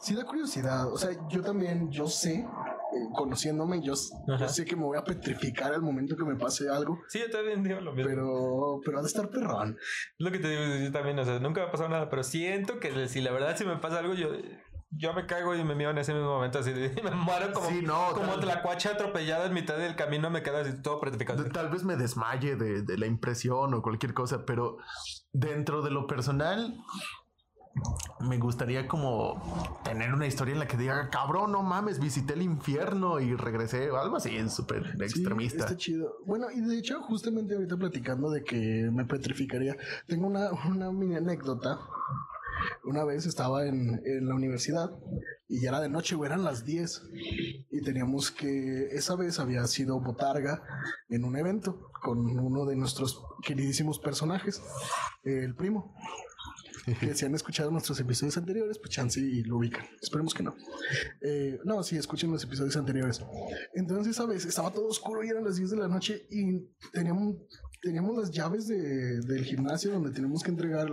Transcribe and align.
sí 0.00 0.14
da 0.14 0.24
curiosidad. 0.24 0.92
O 0.92 0.96
sea, 0.96 1.10
yo 1.28 1.42
también, 1.42 1.90
yo 1.90 2.06
sé, 2.06 2.34
eh, 2.36 3.08
conociéndome, 3.14 3.82
yo, 3.82 3.94
yo 4.26 4.48
sé 4.48 4.64
que 4.64 4.76
me 4.76 4.84
voy 4.84 4.98
a 4.98 5.04
petrificar 5.04 5.72
al 5.72 5.82
momento 5.82 6.16
que 6.16 6.24
me 6.24 6.36
pase 6.36 6.68
algo. 6.68 7.00
Sí, 7.08 7.18
yo 7.18 7.30
también 7.30 7.62
digo 7.62 7.80
lo 7.80 7.92
mismo. 7.92 8.08
Pero, 8.08 8.80
pero 8.84 8.98
ha 8.98 9.02
de 9.02 9.08
estar 9.08 9.28
perrón. 9.28 9.76
Lo 10.18 10.30
que 10.30 10.38
te 10.38 10.48
digo, 10.48 10.62
yo 10.84 10.92
también, 10.92 11.18
o 11.18 11.24
sea, 11.24 11.38
nunca 11.38 11.60
me 11.62 11.68
ha 11.68 11.70
pasado 11.70 11.88
nada, 11.88 12.08
pero 12.08 12.22
siento 12.22 12.78
que 12.78 13.08
si 13.08 13.20
la 13.20 13.32
verdad 13.32 13.56
si 13.56 13.64
me 13.64 13.76
pasa 13.76 13.98
algo, 13.98 14.14
yo, 14.14 14.28
yo 14.90 15.12
me 15.12 15.26
cago 15.26 15.54
y 15.54 15.62
me 15.64 15.74
mío 15.74 15.90
en 15.90 15.98
ese 15.98 16.14
mismo 16.14 16.28
momento, 16.28 16.58
así 16.60 16.72
de, 16.72 16.90
me 17.04 17.10
muero 17.10 17.52
como, 17.52 17.68
Sí, 17.68 17.82
no, 17.82 18.08
como 18.14 18.32
tal- 18.32 18.40
tlacuache 18.40 18.88
atropellado 18.88 19.44
en 19.46 19.52
mitad 19.54 19.76
del 19.76 19.96
camino, 19.96 20.30
me 20.30 20.42
quedo 20.42 20.58
así 20.58 20.80
todo 20.82 21.00
petrificado. 21.00 21.44
Tal 21.50 21.68
vez 21.70 21.84
me 21.84 21.96
desmaye 21.96 22.56
de, 22.56 22.82
de 22.82 22.98
la 22.98 23.06
impresión 23.06 23.74
o 23.74 23.82
cualquier 23.82 24.14
cosa, 24.14 24.44
pero 24.46 24.78
dentro 25.32 25.82
de 25.82 25.90
lo 25.90 26.06
personal, 26.06 26.74
me 28.20 28.38
gustaría 28.38 28.88
como 28.88 29.80
tener 29.84 30.12
una 30.12 30.26
historia 30.26 30.52
en 30.52 30.58
la 30.58 30.66
que 30.66 30.76
diga, 30.76 31.10
cabrón, 31.10 31.52
no 31.52 31.62
mames, 31.62 32.00
visité 32.00 32.32
el 32.34 32.42
infierno 32.42 33.20
y 33.20 33.36
regresé, 33.36 33.90
o 33.90 33.98
algo 33.98 34.16
así, 34.16 34.34
es 34.36 34.52
súper 34.54 34.84
Sí, 34.96 35.02
extremista. 35.04 35.58
está 35.64 35.76
chido. 35.76 36.16
Bueno, 36.26 36.46
y 36.50 36.60
de 36.60 36.76
hecho, 36.78 37.00
justamente 37.02 37.54
ahorita 37.54 37.76
platicando 37.76 38.30
de 38.30 38.42
que 38.42 38.90
me 38.92 39.04
petrificaría, 39.04 39.76
tengo 40.08 40.26
una, 40.26 40.50
una 40.68 40.90
mini 40.90 41.14
anécdota. 41.16 41.78
Una 42.84 43.04
vez 43.04 43.26
estaba 43.26 43.66
en, 43.66 44.00
en 44.04 44.28
la 44.28 44.34
universidad 44.34 44.90
y 45.48 45.62
ya 45.62 45.70
era 45.70 45.80
de 45.80 45.88
noche, 45.88 46.14
güey, 46.14 46.28
eran 46.28 46.44
las 46.44 46.64
10. 46.64 47.02
Y 47.70 47.82
teníamos 47.82 48.30
que, 48.30 48.88
esa 48.92 49.16
vez 49.16 49.38
había 49.38 49.66
sido 49.66 50.00
botarga 50.00 50.62
en 51.08 51.24
un 51.24 51.36
evento 51.36 51.90
con 52.02 52.18
uno 52.18 52.66
de 52.66 52.76
nuestros 52.76 53.22
queridísimos 53.42 53.98
personajes, 53.98 54.62
el 55.24 55.54
primo. 55.54 55.94
Que 57.00 57.14
si 57.14 57.26
han 57.26 57.34
escuchado 57.34 57.70
nuestros 57.70 58.00
episodios 58.00 58.38
anteriores, 58.38 58.78
pues 58.78 58.90
chance 58.90 59.20
y 59.20 59.42
lo 59.42 59.58
ubican. 59.58 59.84
Esperemos 60.00 60.32
que 60.32 60.42
no. 60.42 60.56
Eh, 61.20 61.58
no, 61.64 61.82
sí, 61.82 61.96
escuchen 61.98 62.30
los 62.30 62.42
episodios 62.44 62.78
anteriores. 62.78 63.20
Entonces, 63.74 64.16
¿sabes? 64.16 64.46
Estaba 64.46 64.72
todo 64.72 64.86
oscuro 64.86 65.22
y 65.22 65.28
eran 65.28 65.44
las 65.44 65.56
10 65.56 65.72
de 65.72 65.76
la 65.76 65.88
noche 65.88 66.26
y 66.30 66.66
teníamos, 66.92 67.36
teníamos 67.82 68.16
las 68.16 68.30
llaves 68.30 68.66
de- 68.68 69.20
del 69.20 69.44
gimnasio 69.44 69.92
donde 69.92 70.10
tenemos 70.10 70.42
que 70.42 70.50
entregar, 70.50 70.88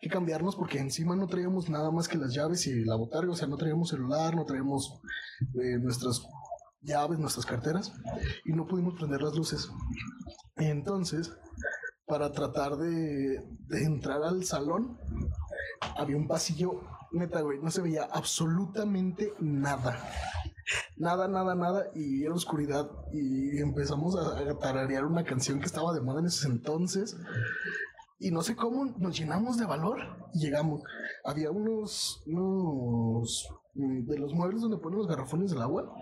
que 0.00 0.08
cambiarnos 0.08 0.56
porque 0.56 0.78
encima 0.78 1.14
no 1.16 1.26
traíamos 1.26 1.68
nada 1.68 1.90
más 1.90 2.08
que 2.08 2.18
las 2.18 2.32
llaves 2.34 2.66
y 2.66 2.84
la 2.84 2.96
botarga, 2.96 3.32
o 3.32 3.36
sea, 3.36 3.48
no 3.48 3.56
traíamos 3.56 3.88
celular, 3.90 4.34
no 4.34 4.44
traíamos 4.44 5.00
eh, 5.62 5.78
nuestras 5.78 6.22
llaves, 6.82 7.18
nuestras 7.18 7.46
carteras 7.46 7.92
y 8.44 8.52
no 8.52 8.66
pudimos 8.66 8.94
prender 8.94 9.22
las 9.22 9.34
luces. 9.34 9.68
Entonces, 10.56 11.32
para 12.06 12.30
tratar 12.32 12.76
de, 12.76 13.42
de 13.68 13.84
entrar 13.84 14.22
al 14.22 14.44
salón, 14.44 14.96
había 15.96 16.16
un 16.16 16.28
pasillo, 16.28 16.80
neta, 17.16 17.40
güey, 17.40 17.58
no 17.60 17.70
se 17.70 17.82
veía 17.82 18.04
absolutamente 18.04 19.32
nada. 19.40 19.98
Nada, 20.96 21.28
nada, 21.28 21.54
nada, 21.54 21.90
y 21.94 22.24
era 22.24 22.34
oscuridad. 22.34 22.90
Y 23.12 23.58
empezamos 23.58 24.16
a, 24.16 24.58
tararear 24.58 25.04
una 25.04 25.24
canción 25.24 25.60
que 25.60 25.66
estaba 25.66 25.92
de 25.92 26.00
moda 26.00 26.20
en 26.20 26.26
ese 26.26 26.48
entonces. 26.48 27.16
Y 28.18 28.30
no 28.30 28.42
sé 28.42 28.56
cómo 28.56 28.86
nos 28.98 29.18
llenamos 29.18 29.58
de 29.58 29.66
valor 29.66 29.98
y 30.32 30.40
llegamos. 30.40 30.82
Había 31.24 31.50
unos, 31.50 32.22
unos 32.26 33.48
mm, 33.74 34.06
de 34.06 34.18
los 34.18 34.32
muebles 34.32 34.62
donde 34.62 34.78
ponen 34.78 34.98
los 34.98 35.06
garrafones 35.06 35.50
del 35.50 35.62
agua. 35.62 35.94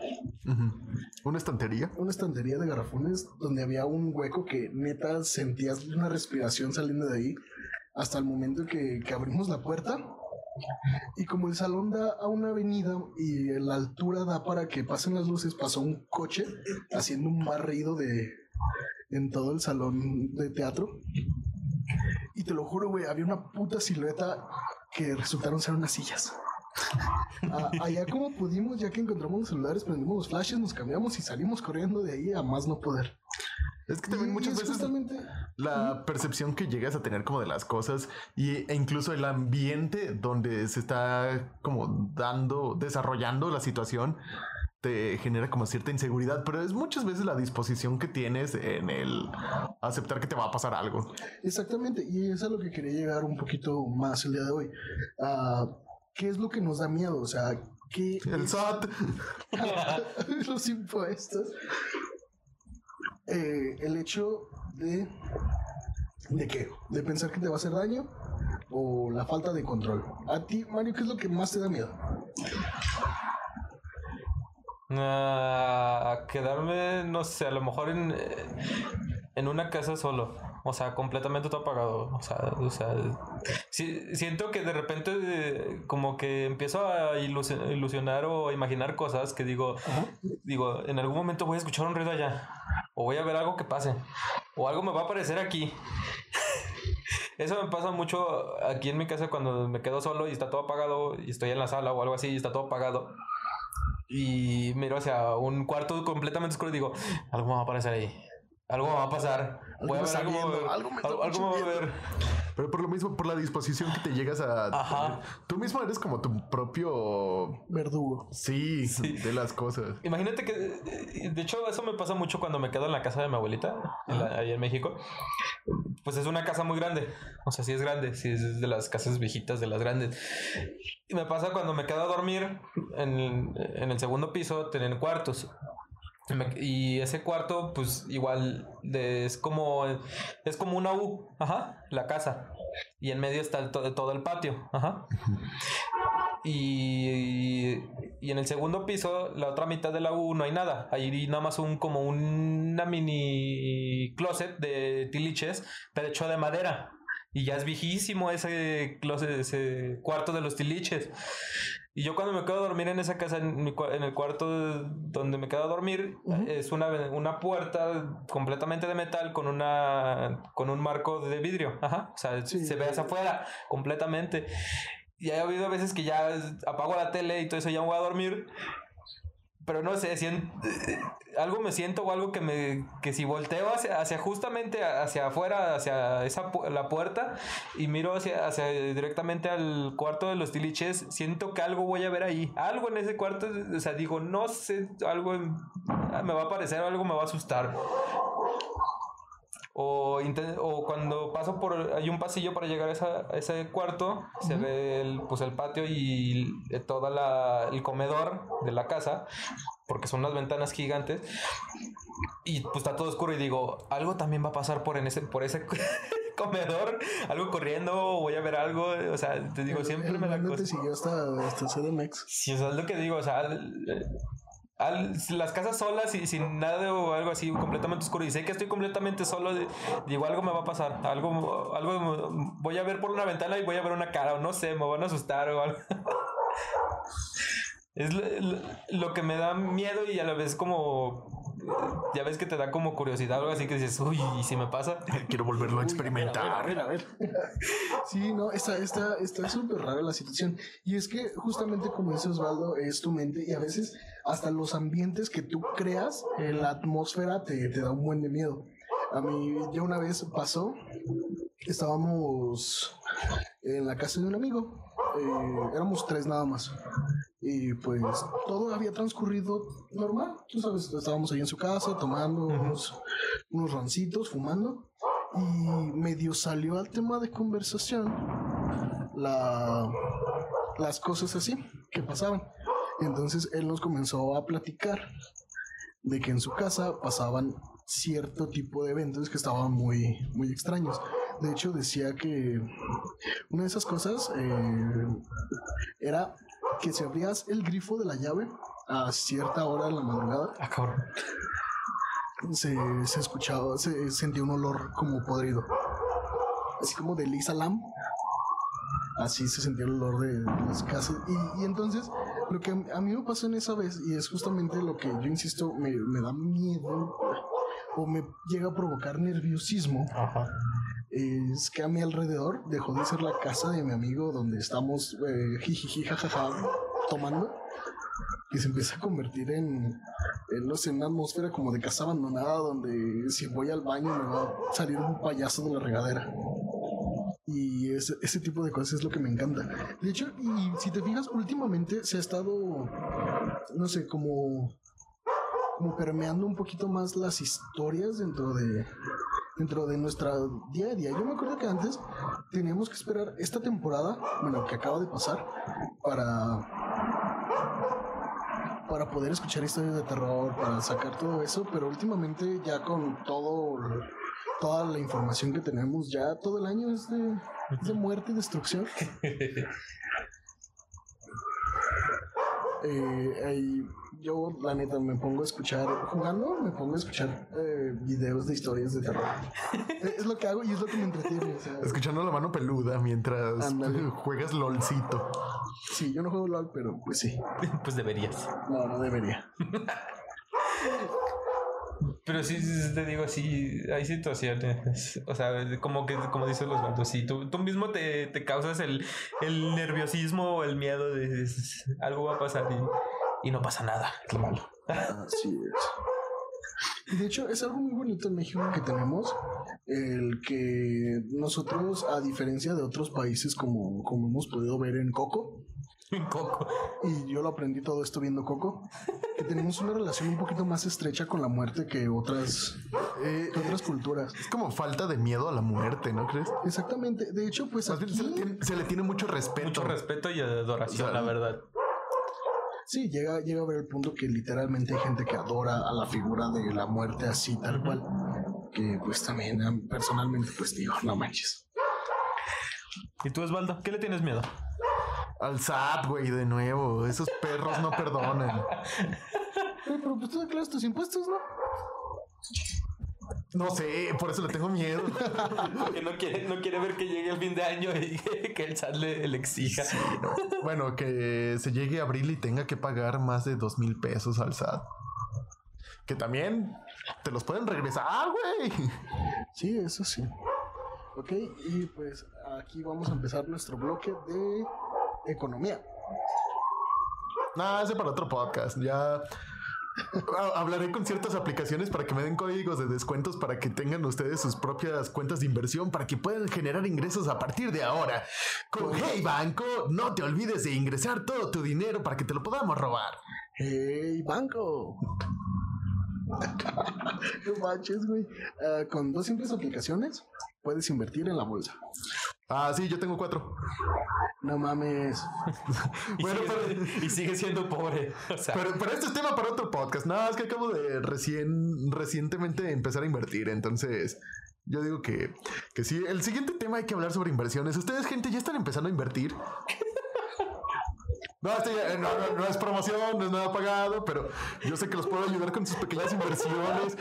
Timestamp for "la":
9.49-9.61, 13.59-13.75, 35.57-36.05, 43.51-43.61, 47.25-47.35, 69.11-69.27, 101.59-101.67, 113.27-113.35, 122.93-123.03, 124.19-124.39, 141.91-142.07, 149.35-149.49, 150.01-150.13, 176.97-177.13, 186.71-186.89, 207.11-207.69, 208.71-208.87, 240.25-240.33, 250.03-250.13, 256.53-256.71, 263.87-263.97, 279.17-279.91, 298.05-298.17, 299.93-300.01, 323.23-323.33, 335.75-335.81, 364.85-364.99, 374.63-374.75, 382.25-382.31, 421.41-421.49, 425.53-425.61, 431.21-431.27, 435.95-436.07, 436.75-436.87, 501.37-501.45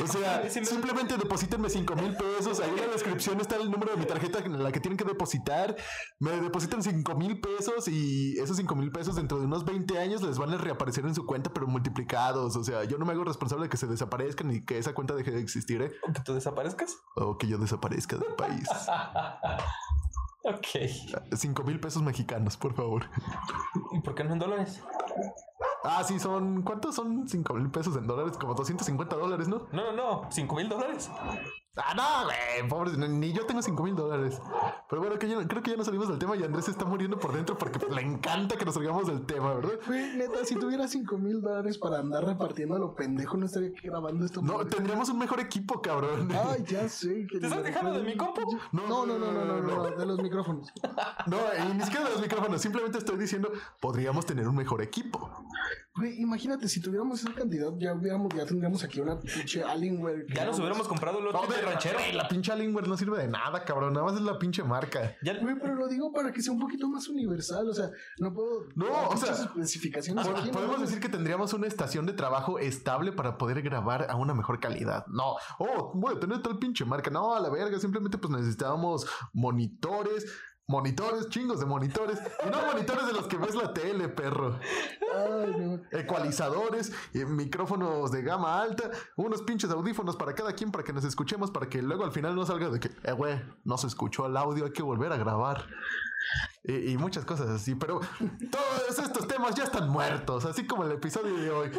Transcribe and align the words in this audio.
O 0.00 0.06
sea, 0.06 0.42
simplemente 0.50 1.16
deposítenme 1.16 1.70
5 1.70 1.96
mil 1.96 2.14
pesos. 2.14 2.60
Ahí 2.60 2.68
en 2.70 2.76
la 2.76 2.92
descripción 2.92 3.40
está 3.40 3.56
el 3.56 3.70
número 3.70 3.92
de 3.92 3.98
mi 3.98 4.04
tarjeta 4.04 4.40
en 4.40 4.62
la 4.62 4.70
que 4.70 4.80
tienen 4.80 4.98
que 4.98 5.04
depositar. 5.04 5.74
Me 6.20 6.30
depositan 6.32 6.82
5 6.82 7.14
mil 7.14 7.40
pesos 7.40 7.88
y 7.88 8.38
esos 8.38 8.58
5 8.58 8.74
mil 8.76 8.92
pesos 8.92 9.16
dentro 9.16 9.38
de 9.38 9.46
unos 9.46 9.64
20 9.64 9.98
años 9.98 10.22
les 10.22 10.36
van 10.36 10.52
a 10.52 10.58
reaparecer 10.58 11.06
en 11.06 11.14
su 11.14 11.24
cuenta, 11.24 11.50
pero 11.54 11.66
multiplicados. 11.66 12.54
O 12.56 12.64
sea, 12.64 12.84
yo 12.84 12.98
no 12.98 13.06
me 13.06 13.12
hago 13.14 13.24
responsable 13.24 13.64
de 13.64 13.68
que 13.70 13.78
se 13.78 13.86
desaparezcan 13.86 14.48
ni 14.48 14.62
que 14.62 14.76
esa 14.76 14.92
cuenta 14.92 15.14
deje 15.14 15.30
de 15.30 15.40
existir, 15.40 15.80
¿eh? 15.80 15.92
¿que 16.14 16.20
tú 16.20 16.34
desaparezcas? 16.34 16.98
O 17.14 17.38
que 17.38 17.46
yo 17.46 17.56
desaparezca 17.56 18.16
del 18.18 18.34
país. 18.34 18.68
Ok. 20.46 20.88
5 21.34 21.62
mil 21.64 21.80
pesos 21.80 22.02
mexicanos, 22.02 22.56
por 22.56 22.74
favor. 22.74 23.04
¿Y 23.92 24.00
por 24.00 24.14
qué 24.14 24.24
no 24.24 24.32
en 24.34 24.38
dólares? 24.38 24.80
Ah, 25.82 26.04
sí, 26.04 26.18
son. 26.18 26.62
¿Cuántos 26.62 26.94
son 26.94 27.28
5 27.28 27.54
mil 27.54 27.70
pesos 27.70 27.96
en 27.96 28.06
dólares? 28.06 28.36
Como 28.38 28.54
250 28.54 29.16
dólares, 29.16 29.48
¿no? 29.48 29.66
No, 29.72 29.92
no, 29.92 29.92
no. 29.92 30.30
¿Cinco 30.30 30.56
mil 30.56 30.68
dólares? 30.68 31.10
Ah, 31.76 31.94
no, 31.94 32.24
güey, 32.24 32.68
pobres, 32.68 32.96
ni- 32.96 33.32
yo 33.32 33.44
tengo 33.44 33.60
5 33.60 33.82
mil 33.82 33.94
dólares. 33.94 34.40
Pero 34.88 35.02
bueno, 35.02 35.18
que 35.18 35.28
ya- 35.28 35.46
creo 35.46 35.62
que 35.62 35.70
ya 35.72 35.76
nos 35.76 35.86
salimos 35.86 36.08
del 36.08 36.18
tema 36.18 36.34
y 36.36 36.42
Andrés 36.42 36.64
se 36.64 36.70
está 36.70 36.84
muriendo 36.86 37.18
por 37.18 37.32
dentro 37.34 37.58
porque 37.58 37.78
pues, 37.78 37.92
le 37.94 38.00
encanta 38.02 38.56
que 38.56 38.64
nos 38.64 38.74
salgamos 38.74 39.06
del 39.06 39.26
tema, 39.26 39.54
¿verdad? 39.54 39.72
Güey, 39.86 40.16
neta, 40.16 40.44
si 40.44 40.54
tuviera 40.54 40.88
5 40.88 41.18
mil 41.18 41.42
dólares 41.42 41.76
para 41.78 41.98
andar 41.98 42.24
repartiendo 42.24 42.76
a 42.76 42.78
lo 42.78 42.94
pendejo, 42.94 43.36
no 43.36 43.46
estaría 43.46 43.68
aquí 43.68 43.88
grabando 43.88 44.24
esto. 44.24 44.40
No, 44.40 44.64
tendríamos 44.66 45.08
un 45.10 45.18
mejor 45.18 45.40
equipo, 45.40 45.82
cabrón. 45.82 46.30
Ay, 46.32 46.64
ya 46.66 46.88
sé. 46.88 47.26
que 47.30 47.38
¿Te 47.40 47.46
estás 47.46 47.62
quejando 47.62 47.92
de 47.92 48.02
mi 48.04 48.16
compu? 48.16 48.40
No, 48.72 48.86
no, 48.88 49.06
no, 49.06 49.18
no, 49.18 49.32
no, 49.32 49.44
no, 49.44 49.60
no, 49.60 49.90
de 49.90 50.06
los 50.06 50.20
micrófonos. 50.22 50.72
No, 51.26 51.38
y 51.58 51.74
ni 51.74 51.82
siquiera 51.82 52.04
de 52.06 52.12
los 52.12 52.20
micrófonos, 52.22 52.60
simplemente 52.60 52.98
estoy 52.98 53.16
diciendo, 53.18 53.50
podríamos 53.80 54.24
tener 54.26 54.46
un 54.48 54.54
mejor 54.54 54.80
equipo. 54.80 55.28
Güey, 55.96 56.20
imagínate, 56.20 56.68
si 56.68 56.80
tuviéramos 56.80 57.20
esa 57.22 57.32
cantidad, 57.32 57.70
ya 57.78 57.94
hubiéramos, 57.94 58.32
ya 58.34 58.44
tendríamos 58.44 58.84
aquí 58.84 59.00
una 59.00 59.18
pinche 59.18 59.62
Alienware. 59.62 60.26
Ya 60.34 60.44
nos 60.44 60.58
hubiéramos 60.58 60.86
comprado 60.88 61.18
el 61.18 61.24
No, 61.24 61.30
otro 61.30 61.48
de 61.54 61.56
de- 61.56 61.62
ranchero. 61.62 61.98
güey, 61.98 62.12
la 62.12 62.28
pinche 62.28 62.52
Alienware 62.52 62.86
no 62.86 62.96
sirve 62.96 63.18
de 63.18 63.28
nada, 63.28 63.64
cabrón. 63.64 63.94
Nada 63.94 64.04
más 64.06 64.14
es 64.14 64.20
la 64.20 64.38
pinche 64.38 64.62
marca. 64.62 65.16
Ya, 65.22 65.38
Güey, 65.40 65.54
pero 65.60 65.74
lo 65.74 65.88
digo 65.88 66.12
para 66.12 66.32
que 66.32 66.42
sea 66.42 66.52
un 66.52 66.58
poquito 66.60 66.88
más 66.88 67.08
universal, 67.08 67.68
o 67.68 67.72
sea, 67.74 67.88
no 68.18 68.32
puedo... 68.34 68.66
No, 68.74 69.08
o 69.08 69.16
sea, 69.16 69.32
especificaciones 69.32 70.26
Pod- 70.26 70.36
aquí, 70.38 70.46
¿no? 70.48 70.52
Podemos 70.52 70.80
decir 70.80 71.00
que 71.00 71.08
tendríamos 71.08 71.52
una 71.54 71.66
estación 71.66 72.04
de 72.06 72.12
trabajo 72.12 72.58
estable 72.58 73.12
para 73.12 73.38
poder 73.38 73.62
grabar 73.62 74.06
a 74.10 74.16
una 74.16 74.34
mejor 74.34 74.60
calidad. 74.60 75.06
No, 75.08 75.36
oh, 75.58 75.92
voy 75.94 76.14
a 76.16 76.20
tener 76.20 76.42
tal 76.42 76.58
pinche 76.58 76.84
marca. 76.84 77.10
No, 77.10 77.34
a 77.34 77.40
la 77.40 77.48
verga. 77.48 77.78
Simplemente 77.78 78.18
pues 78.18 78.30
necesitábamos 78.32 79.06
monitores, 79.32 80.26
monitores, 80.68 81.28
chingos 81.28 81.60
de 81.60 81.66
monitores. 81.66 82.18
Y 82.46 82.50
no 82.50 82.64
monitores 82.66 83.06
de 83.06 83.12
los 83.12 83.26
que 83.26 83.36
ves 83.36 83.54
la 83.54 83.72
tele, 83.72 84.08
perro. 84.08 84.58
Ay, 85.14 85.54
no. 85.58 85.98
Ecualizadores, 85.98 86.92
eh, 87.14 87.24
micrófonos 87.24 88.10
de 88.10 88.22
gama 88.22 88.60
alta, 88.60 88.90
unos 89.16 89.42
pinches 89.42 89.70
audífonos 89.70 90.16
para 90.16 90.34
cada 90.34 90.52
quien 90.52 90.70
para 90.70 90.84
que 90.84 90.92
nos 90.92 91.04
escuchemos, 91.04 91.50
para 91.50 91.68
que 91.68 91.82
luego 91.82 92.04
al 92.04 92.12
final 92.12 92.34
no 92.34 92.44
salga 92.44 92.68
de 92.68 92.80
que, 92.80 92.90
eh, 93.02 93.12
güey, 93.12 93.40
no 93.64 93.78
se 93.78 93.86
escuchó 93.86 94.26
el 94.26 94.36
audio, 94.36 94.64
hay 94.64 94.72
que 94.72 94.82
volver 94.82 95.12
a 95.12 95.16
grabar. 95.16 95.66
Y, 96.64 96.92
y 96.92 96.98
muchas 96.98 97.24
cosas 97.24 97.48
así, 97.48 97.74
pero 97.74 98.00
todos 98.50 98.98
estos 98.98 99.28
temas 99.28 99.54
ya 99.54 99.64
están 99.64 99.88
muertos, 99.88 100.44
así 100.44 100.66
como 100.66 100.84
el 100.84 100.92
episodio 100.92 101.36
de 101.36 101.50
hoy. 101.50 101.70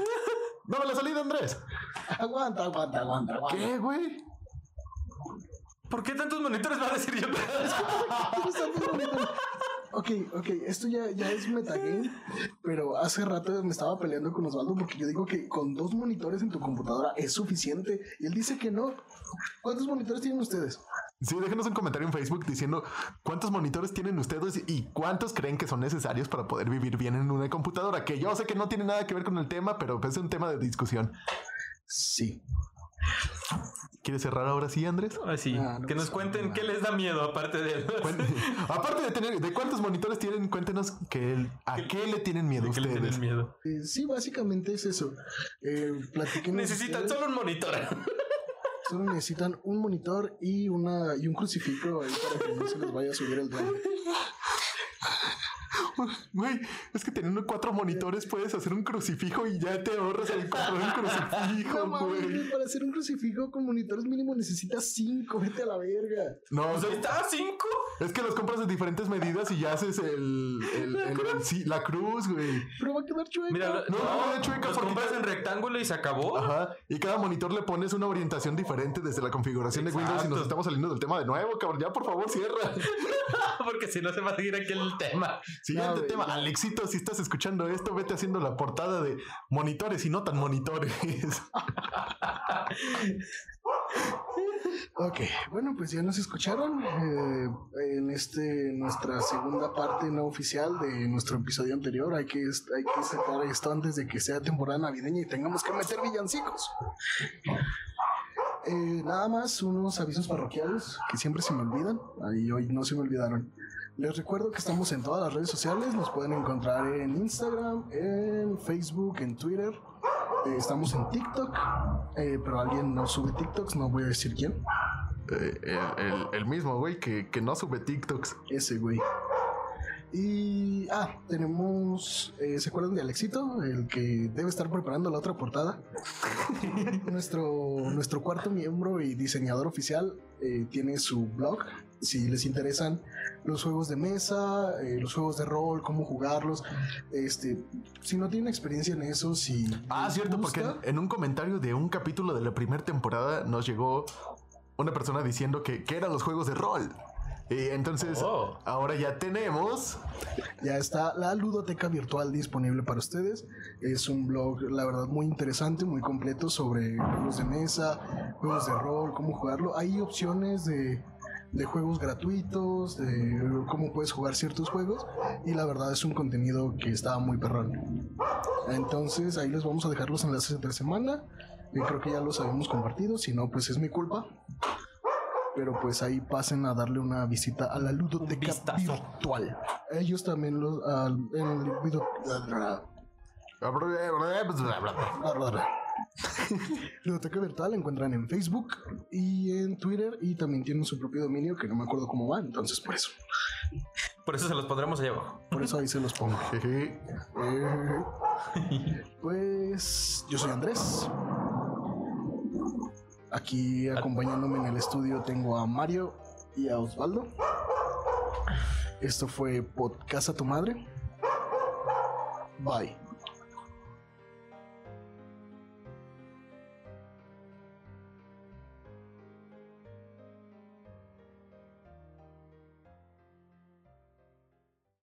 Dame 0.65 0.85
la 0.85 0.95
salida, 0.95 1.21
Andrés. 1.21 1.57
Aguanta, 2.19 2.65
aguanta, 2.65 2.99
aguanta, 2.99 3.35
aguanta. 3.35 3.57
¿Qué, 3.57 3.77
güey? 3.77 4.26
¿Por 5.89 6.03
qué 6.03 6.13
tantos 6.13 6.41
monitores 6.41 6.79
va 6.79 6.87
a 6.87 6.93
decir 6.93 7.15
yo? 7.15 7.27
Ok, 9.93 10.11
ok, 10.33 10.47
esto 10.67 10.87
ya, 10.87 11.09
ya 11.11 11.31
es 11.31 11.47
metagame, 11.47 12.11
pero 12.61 12.97
hace 12.97 13.25
rato 13.25 13.63
me 13.63 13.71
estaba 13.71 13.97
peleando 13.97 14.31
con 14.31 14.45
Osvaldo 14.45 14.75
porque 14.75 14.97
yo 14.97 15.07
digo 15.07 15.25
que 15.25 15.47
con 15.47 15.73
dos 15.73 15.95
monitores 15.95 16.43
en 16.43 16.51
tu 16.51 16.59
computadora 16.59 17.13
es 17.15 17.33
suficiente 17.33 17.99
y 18.19 18.27
él 18.27 18.33
dice 18.33 18.59
que 18.59 18.69
no. 18.69 18.93
¿Cuántos 19.63 19.87
monitores 19.87 20.21
tienen 20.21 20.39
ustedes? 20.39 20.79
Sí, 21.19 21.35
déjenos 21.39 21.65
un 21.65 21.73
comentario 21.73 22.07
en 22.07 22.13
Facebook 22.13 22.45
diciendo 22.45 22.83
cuántos 23.23 23.49
monitores 23.49 23.91
tienen 23.91 24.19
ustedes 24.19 24.61
y 24.67 24.83
cuántos 24.93 25.33
creen 25.33 25.57
que 25.57 25.67
son 25.67 25.79
necesarios 25.79 26.27
para 26.27 26.47
poder 26.47 26.69
vivir 26.69 26.95
bien 26.95 27.15
en 27.15 27.31
una 27.31 27.49
computadora. 27.49 28.05
Que 28.05 28.19
yo 28.19 28.35
sé 28.35 28.45
que 28.45 28.53
no 28.53 28.69
tiene 28.69 28.83
nada 28.83 29.07
que 29.07 29.15
ver 29.15 29.23
con 29.23 29.37
el 29.39 29.47
tema, 29.47 29.79
pero 29.79 29.99
es 30.03 30.17
un 30.17 30.29
tema 30.29 30.51
de 30.51 30.59
discusión. 30.59 31.11
Sí. 31.87 32.43
¿Quieres 34.03 34.21
cerrar 34.21 34.47
ahora 34.47 34.69
sí, 34.69 34.85
Andrés? 34.85 35.19
Así, 35.25 35.55
Ah, 35.59 35.79
no 35.81 35.87
que 35.87 35.93
nos 35.95 36.09
cuenten 36.09 36.43
nada. 36.43 36.53
qué 36.53 36.63
les 36.63 36.81
da 36.81 36.91
miedo 36.93 37.21
aparte 37.23 37.57
de 37.61 37.85
Aparte 38.69 39.01
de 39.01 39.11
tener, 39.11 39.39
¿de 39.41 39.51
cuántos 39.53 39.81
monitores 39.81 40.17
tienen? 40.17 40.47
Cuéntenos 40.47 40.93
que 41.09 41.33
el- 41.33 41.51
a 41.65 41.75
qué 41.87 42.07
le 42.07 42.19
tienen 42.19 42.47
miedo 42.47 42.71
que 42.71 42.79
le 42.79 42.87
ustedes. 42.89 43.17
tienen 43.17 43.19
miedo. 43.19 43.59
Eh, 43.65 43.83
sí, 43.83 44.05
básicamente 44.05 44.73
es 44.73 44.85
eso. 44.85 45.11
Eh, 45.61 45.91
Necesitan 46.51 47.03
ustedes. 47.03 47.11
solo 47.11 47.25
un 47.27 47.35
monitor. 47.35 47.73
Solo 48.89 49.03
necesitan 49.03 49.59
un 49.65 49.79
monitor 49.79 50.37
y 50.39 50.69
una 50.69 51.13
y 51.21 51.27
un 51.27 51.33
crucifijo 51.33 52.03
ahí 52.03 52.09
para 52.23 52.45
que 52.45 52.55
no 52.55 52.65
se 52.69 52.77
les 52.79 52.93
vaya 52.93 53.11
a 53.11 53.13
subir 53.13 53.37
el 53.37 53.49
drive. 53.49 53.81
Güey, 56.33 56.59
es 56.93 57.03
que 57.03 57.11
teniendo 57.11 57.45
cuatro 57.45 57.73
monitores 57.73 58.25
puedes 58.25 58.53
hacer 58.53 58.73
un 58.73 58.83
crucifijo 58.83 59.47
y 59.47 59.59
ya 59.59 59.83
te 59.83 59.97
ahorras 59.97 60.29
el 60.29 60.49
comprar 60.49 60.73
un 60.73 60.91
crucifijo, 60.91 61.77
No 61.79 61.85
mames, 61.87 62.23
güey. 62.23 62.49
para 62.51 62.63
hacer 62.65 62.83
un 62.83 62.91
crucifijo 62.91 63.49
con 63.51 63.65
monitores 63.65 64.05
mínimo 64.05 64.35
necesitas 64.35 64.93
cinco, 64.93 65.39
vete 65.39 65.63
a 65.63 65.65
la 65.65 65.77
verga. 65.77 66.35
No, 66.51 66.71
o 66.73 66.79
sea, 66.79 66.89
ahí 66.89 66.95
está, 66.95 67.23
cinco. 67.29 67.67
es 67.99 68.11
que 68.13 68.21
los 68.21 68.35
compras 68.35 68.59
de 68.59 68.65
diferentes 68.67 69.09
medidas 69.09 69.49
y 69.51 69.59
ya 69.59 69.73
haces 69.73 69.97
el, 69.99 70.59
el- 70.75 70.95
el- 70.95 71.19
el- 71.19 71.43
sí, 71.43 71.63
la 71.65 71.81
cruz, 71.83 72.27
güey. 72.27 72.63
Pero 72.79 72.93
va 72.93 73.01
a 73.01 73.05
quedar 73.05 73.27
chueca. 73.29 73.51
Mira, 73.53 73.83
No, 73.89 73.97
no, 73.97 74.27
no, 74.27 74.33
de 74.35 74.41
chueca, 74.41 74.67
los 74.69 74.77
porque 74.77 74.93
compras 74.93 75.11
en 75.15 75.23
rectángulo 75.23 75.79
y 75.79 75.85
se 75.85 75.93
acabó. 75.93 76.37
Ajá. 76.37 76.75
Y 76.87 76.99
cada 76.99 77.17
monitor 77.17 77.51
le 77.53 77.61
pones 77.63 77.93
una 77.93 78.07
orientación 78.07 78.55
diferente 78.55 79.01
desde 79.01 79.21
la 79.21 79.31
configuración 79.31 79.85
de 79.85 79.91
Windows 79.91 80.25
y 80.25 80.27
nos 80.27 80.41
estamos 80.41 80.65
saliendo 80.65 80.89
del 80.89 80.99
tema 80.99 81.19
de 81.19 81.25
nuevo, 81.25 81.57
cabrón. 81.59 81.79
Ya, 81.81 81.91
por 81.91 82.05
favor, 82.05 82.29
cierra. 82.29 82.55
Porque 83.63 83.87
si 83.87 84.01
no 84.01 84.13
se 84.13 84.21
va 84.21 84.31
a 84.31 84.35
seguir 84.35 84.55
aquí 84.55 84.71
el 84.73 84.97
tema. 84.97 85.39
Siguiente 85.67 86.03
tema. 86.03 86.23
Alexito, 86.23 86.87
si 86.87 86.95
estás 86.95 87.19
escuchando 87.19 87.67
esto, 87.67 87.93
vete 87.93 88.13
haciendo 88.13 88.39
la 88.39 88.55
portada 88.55 89.01
de 89.01 89.17
monitores 89.49 90.05
y 90.05 90.09
no 90.09 90.23
tan 90.23 90.37
monitores. 90.37 90.93
Ok, 94.99 95.19
bueno, 95.51 95.75
pues 95.77 95.91
ya 95.91 96.01
nos 96.01 96.17
escucharon 96.17 96.83
eh, 96.83 97.49
en 97.95 98.09
este 98.09 98.73
nuestra 98.73 99.21
segunda 99.21 99.73
parte 99.73 100.09
no 100.09 100.25
oficial 100.25 100.79
de 100.79 101.07
nuestro 101.07 101.37
episodio 101.37 101.75
anterior. 101.75 102.15
Hay 102.15 102.25
que, 102.25 102.39
hay 102.39 102.83
que 102.83 103.03
sacar 103.03 103.43
esto 103.45 103.71
antes 103.71 103.95
de 103.95 104.07
que 104.07 104.19
sea 104.19 104.41
temporada 104.41 104.79
navideña 104.79 105.21
y 105.21 105.25
tengamos 105.27 105.63
que 105.63 105.71
meter 105.71 106.01
villancicos. 106.01 106.71
Eh, 108.65 109.01
nada 109.05 109.27
más 109.27 109.61
unos 109.61 109.99
avisos 109.99 110.27
parroquiales 110.27 110.97
que 111.11 111.17
siempre 111.17 111.41
se 111.43 111.53
me 111.53 111.61
olvidan. 111.61 111.99
Ahí 112.23 112.51
hoy 112.51 112.67
no 112.67 112.83
se 112.83 112.95
me 112.95 113.01
olvidaron. 113.01 113.53
Les 113.97 114.15
recuerdo 114.15 114.51
que 114.51 114.59
estamos 114.59 114.91
en 114.91 115.01
todas 115.01 115.23
las 115.23 115.33
redes 115.33 115.49
sociales. 115.49 115.95
Nos 115.95 116.09
pueden 116.11 116.33
encontrar 116.33 116.85
en 116.93 117.15
Instagram, 117.15 117.85
en 117.91 118.57
Facebook, 118.59 119.17
en 119.21 119.35
Twitter. 119.35 119.73
Eh, 120.45 120.55
estamos 120.55 120.93
en 120.93 121.09
TikTok, 121.09 121.51
eh, 122.15 122.39
pero 122.43 122.59
alguien 122.59 122.93
no 122.93 123.07
sube 123.07 123.31
TikToks, 123.33 123.75
no 123.75 123.89
voy 123.89 124.03
a 124.03 124.07
decir 124.07 124.35
quién. 124.35 124.53
Eh, 125.31 125.59
el, 125.97 126.05
el- 126.05 126.27
el 126.33 126.45
mismo, 126.45 126.77
güey, 126.77 126.99
que, 126.99 127.29
que 127.29 127.41
no 127.41 127.55
sube 127.55 127.79
TikToks. 127.79 128.35
Ese 128.51 128.77
güey. 128.77 128.99
Y. 130.13 130.87
Ah, 130.89 131.17
tenemos. 131.27 132.33
eh, 132.39 132.59
¿Se 132.59 132.69
acuerdan 132.69 132.95
de 132.95 133.01
Alexito? 133.01 133.61
El 133.63 133.87
que 133.87 134.29
debe 134.33 134.49
estar 134.49 134.69
preparando 134.69 135.09
la 135.09 135.17
otra 135.17 135.37
portada. 135.37 135.81
nuestro, 137.11 137.89
nuestro 137.91 138.21
cuarto 138.21 138.49
miembro 138.49 139.01
y 139.01 139.15
diseñador 139.15 139.67
oficial 139.67 140.13
eh, 140.41 140.65
tiene 140.69 140.97
su 140.97 141.27
blog. 141.27 141.59
Si 141.99 142.29
les 142.29 142.45
interesan 142.45 143.01
los 143.43 143.63
juegos 143.63 143.89
de 143.89 143.95
mesa, 143.95 144.79
eh, 144.81 144.99
los 145.01 145.13
juegos 145.13 145.37
de 145.37 145.45
rol, 145.45 145.81
cómo 145.81 146.05
jugarlos. 146.05 146.63
Este, 147.11 147.57
si 148.01 148.17
no 148.17 148.29
tienen 148.29 148.47
experiencia 148.47 148.93
en 148.93 149.03
eso, 149.03 149.35
si. 149.35 149.67
Ah, 149.89 150.09
cierto, 150.09 150.39
porque 150.39 150.61
gusta, 150.61 150.79
en 150.87 150.99
un 150.99 151.07
comentario 151.07 151.59
de 151.59 151.73
un 151.73 151.89
capítulo 151.89 152.33
de 152.33 152.41
la 152.41 152.53
primera 152.53 152.83
temporada 152.83 153.43
nos 153.43 153.65
llegó 153.65 154.05
una 154.77 154.93
persona 154.93 155.21
diciendo 155.21 155.63
que, 155.63 155.83
que 155.83 155.97
eran 155.97 156.11
los 156.11 156.23
juegos 156.23 156.47
de 156.47 156.53
rol. 156.53 156.89
Y 157.49 157.67
entonces, 157.69 158.21
Oh. 158.23 158.57
ahora 158.65 158.95
ya 158.95 159.17
tenemos. 159.17 159.97
Ya 160.63 160.77
está 160.77 161.13
la 161.15 161.33
ludoteca 161.35 161.87
virtual 161.87 162.31
disponible 162.31 162.83
para 162.83 162.99
ustedes. 162.99 163.45
Es 163.81 164.09
un 164.09 164.27
blog, 164.27 164.61
la 164.63 164.85
verdad, 164.85 165.07
muy 165.07 165.25
interesante, 165.25 165.85
muy 165.85 166.01
completo 166.01 166.49
sobre 166.49 166.97
juegos 166.97 167.37
de 167.37 167.45
mesa, 167.45 168.33
juegos 168.39 168.65
de 168.65 168.73
rol, 168.73 169.13
cómo 169.13 169.33
jugarlo. 169.37 169.77
Hay 169.77 170.01
opciones 170.01 170.65
de, 170.65 171.01
de 171.53 171.65
juegos 171.65 171.99
gratuitos, 171.99 172.97
de 172.97 173.39
cómo 173.69 173.93
puedes 173.93 174.11
jugar 174.11 174.35
ciertos 174.35 174.69
juegos. 174.69 175.05
Y 175.45 175.53
la 175.53 175.65
verdad 175.65 175.91
es 175.93 176.03
un 176.03 176.13
contenido 176.13 176.75
que 176.75 176.89
está 176.89 177.17
muy 177.19 177.37
perrón. 177.37 178.09
Entonces 178.69 179.37
ahí 179.37 179.47
les 179.49 179.63
vamos 179.63 179.85
a 179.85 179.89
dejar 179.89 180.09
los 180.09 180.23
enlaces 180.25 180.51
entre 180.51 180.73
semana. 180.73 181.23
Yo 181.73 181.83
creo 181.83 182.01
que 182.01 182.11
ya 182.11 182.19
los 182.19 182.39
habíamos 182.39 182.67
compartido, 182.67 183.17
si 183.17 183.33
no, 183.33 183.49
pues 183.49 183.69
es 183.69 183.77
mi 183.77 183.89
culpa. 183.89 184.25
Pero 185.57 185.77
pues 185.81 186.01
ahí 186.03 186.21
pasen 186.21 186.65
a 186.67 186.73
darle 186.75 186.99
una 186.99 187.25
visita 187.25 187.65
a 187.65 187.79
la 187.79 187.91
ludoteca 187.91 188.53
virtual. 188.77 189.57
Ellos 189.91 190.23
también 190.23 190.59
los 190.59 190.85
al- 190.85 191.17
en 191.33 191.47
el 191.51 191.71
video- 191.83 192.07
Ludoteca 197.03 197.39
virtual 197.39 197.71
la 197.71 197.77
encuentran 197.77 198.13
en 198.13 198.29
Facebook 198.29 198.67
y 199.11 199.57
en 199.57 199.77
Twitter 199.79 200.17
y 200.21 200.35
también 200.35 200.63
tienen 200.63 200.85
su 200.85 200.99
propio 200.99 201.23
dominio 201.23 201.55
que 201.55 201.67
no 201.67 201.73
me 201.75 201.83
acuerdo 201.85 202.07
cómo 202.07 202.27
va, 202.27 202.39
entonces 202.39 202.79
por 202.79 202.93
eso. 202.93 203.09
Por 204.25 204.35
eso 204.35 204.47
se 204.47 204.53
los 204.53 204.65
pondremos 204.67 204.99
allá 204.99 205.09
abajo. 205.09 205.41
Por 205.49 205.63
eso 205.63 205.79
ahí 205.79 205.87
se 205.87 205.99
los 205.99 206.13
pongo. 206.13 206.37
Eh, 206.53 207.01
Pues 209.21 210.25
yo 210.29 210.37
soy 210.37 210.51
Andrés. 210.51 211.09
Aquí 213.37 213.87
acompañándome 213.87 214.57
en 214.57 214.65
el 214.65 214.77
estudio 214.77 215.21
tengo 215.21 215.59
a 215.59 215.67
Mario 215.67 216.11
y 216.55 216.69
a 216.69 216.79
Osvaldo. 216.79 217.27
Esto 218.99 219.27
fue 219.27 219.61
Podcast 219.61 220.29
a 220.29 220.33
tu 220.33 220.43
madre. 220.43 220.87
Bye. 222.57 223.06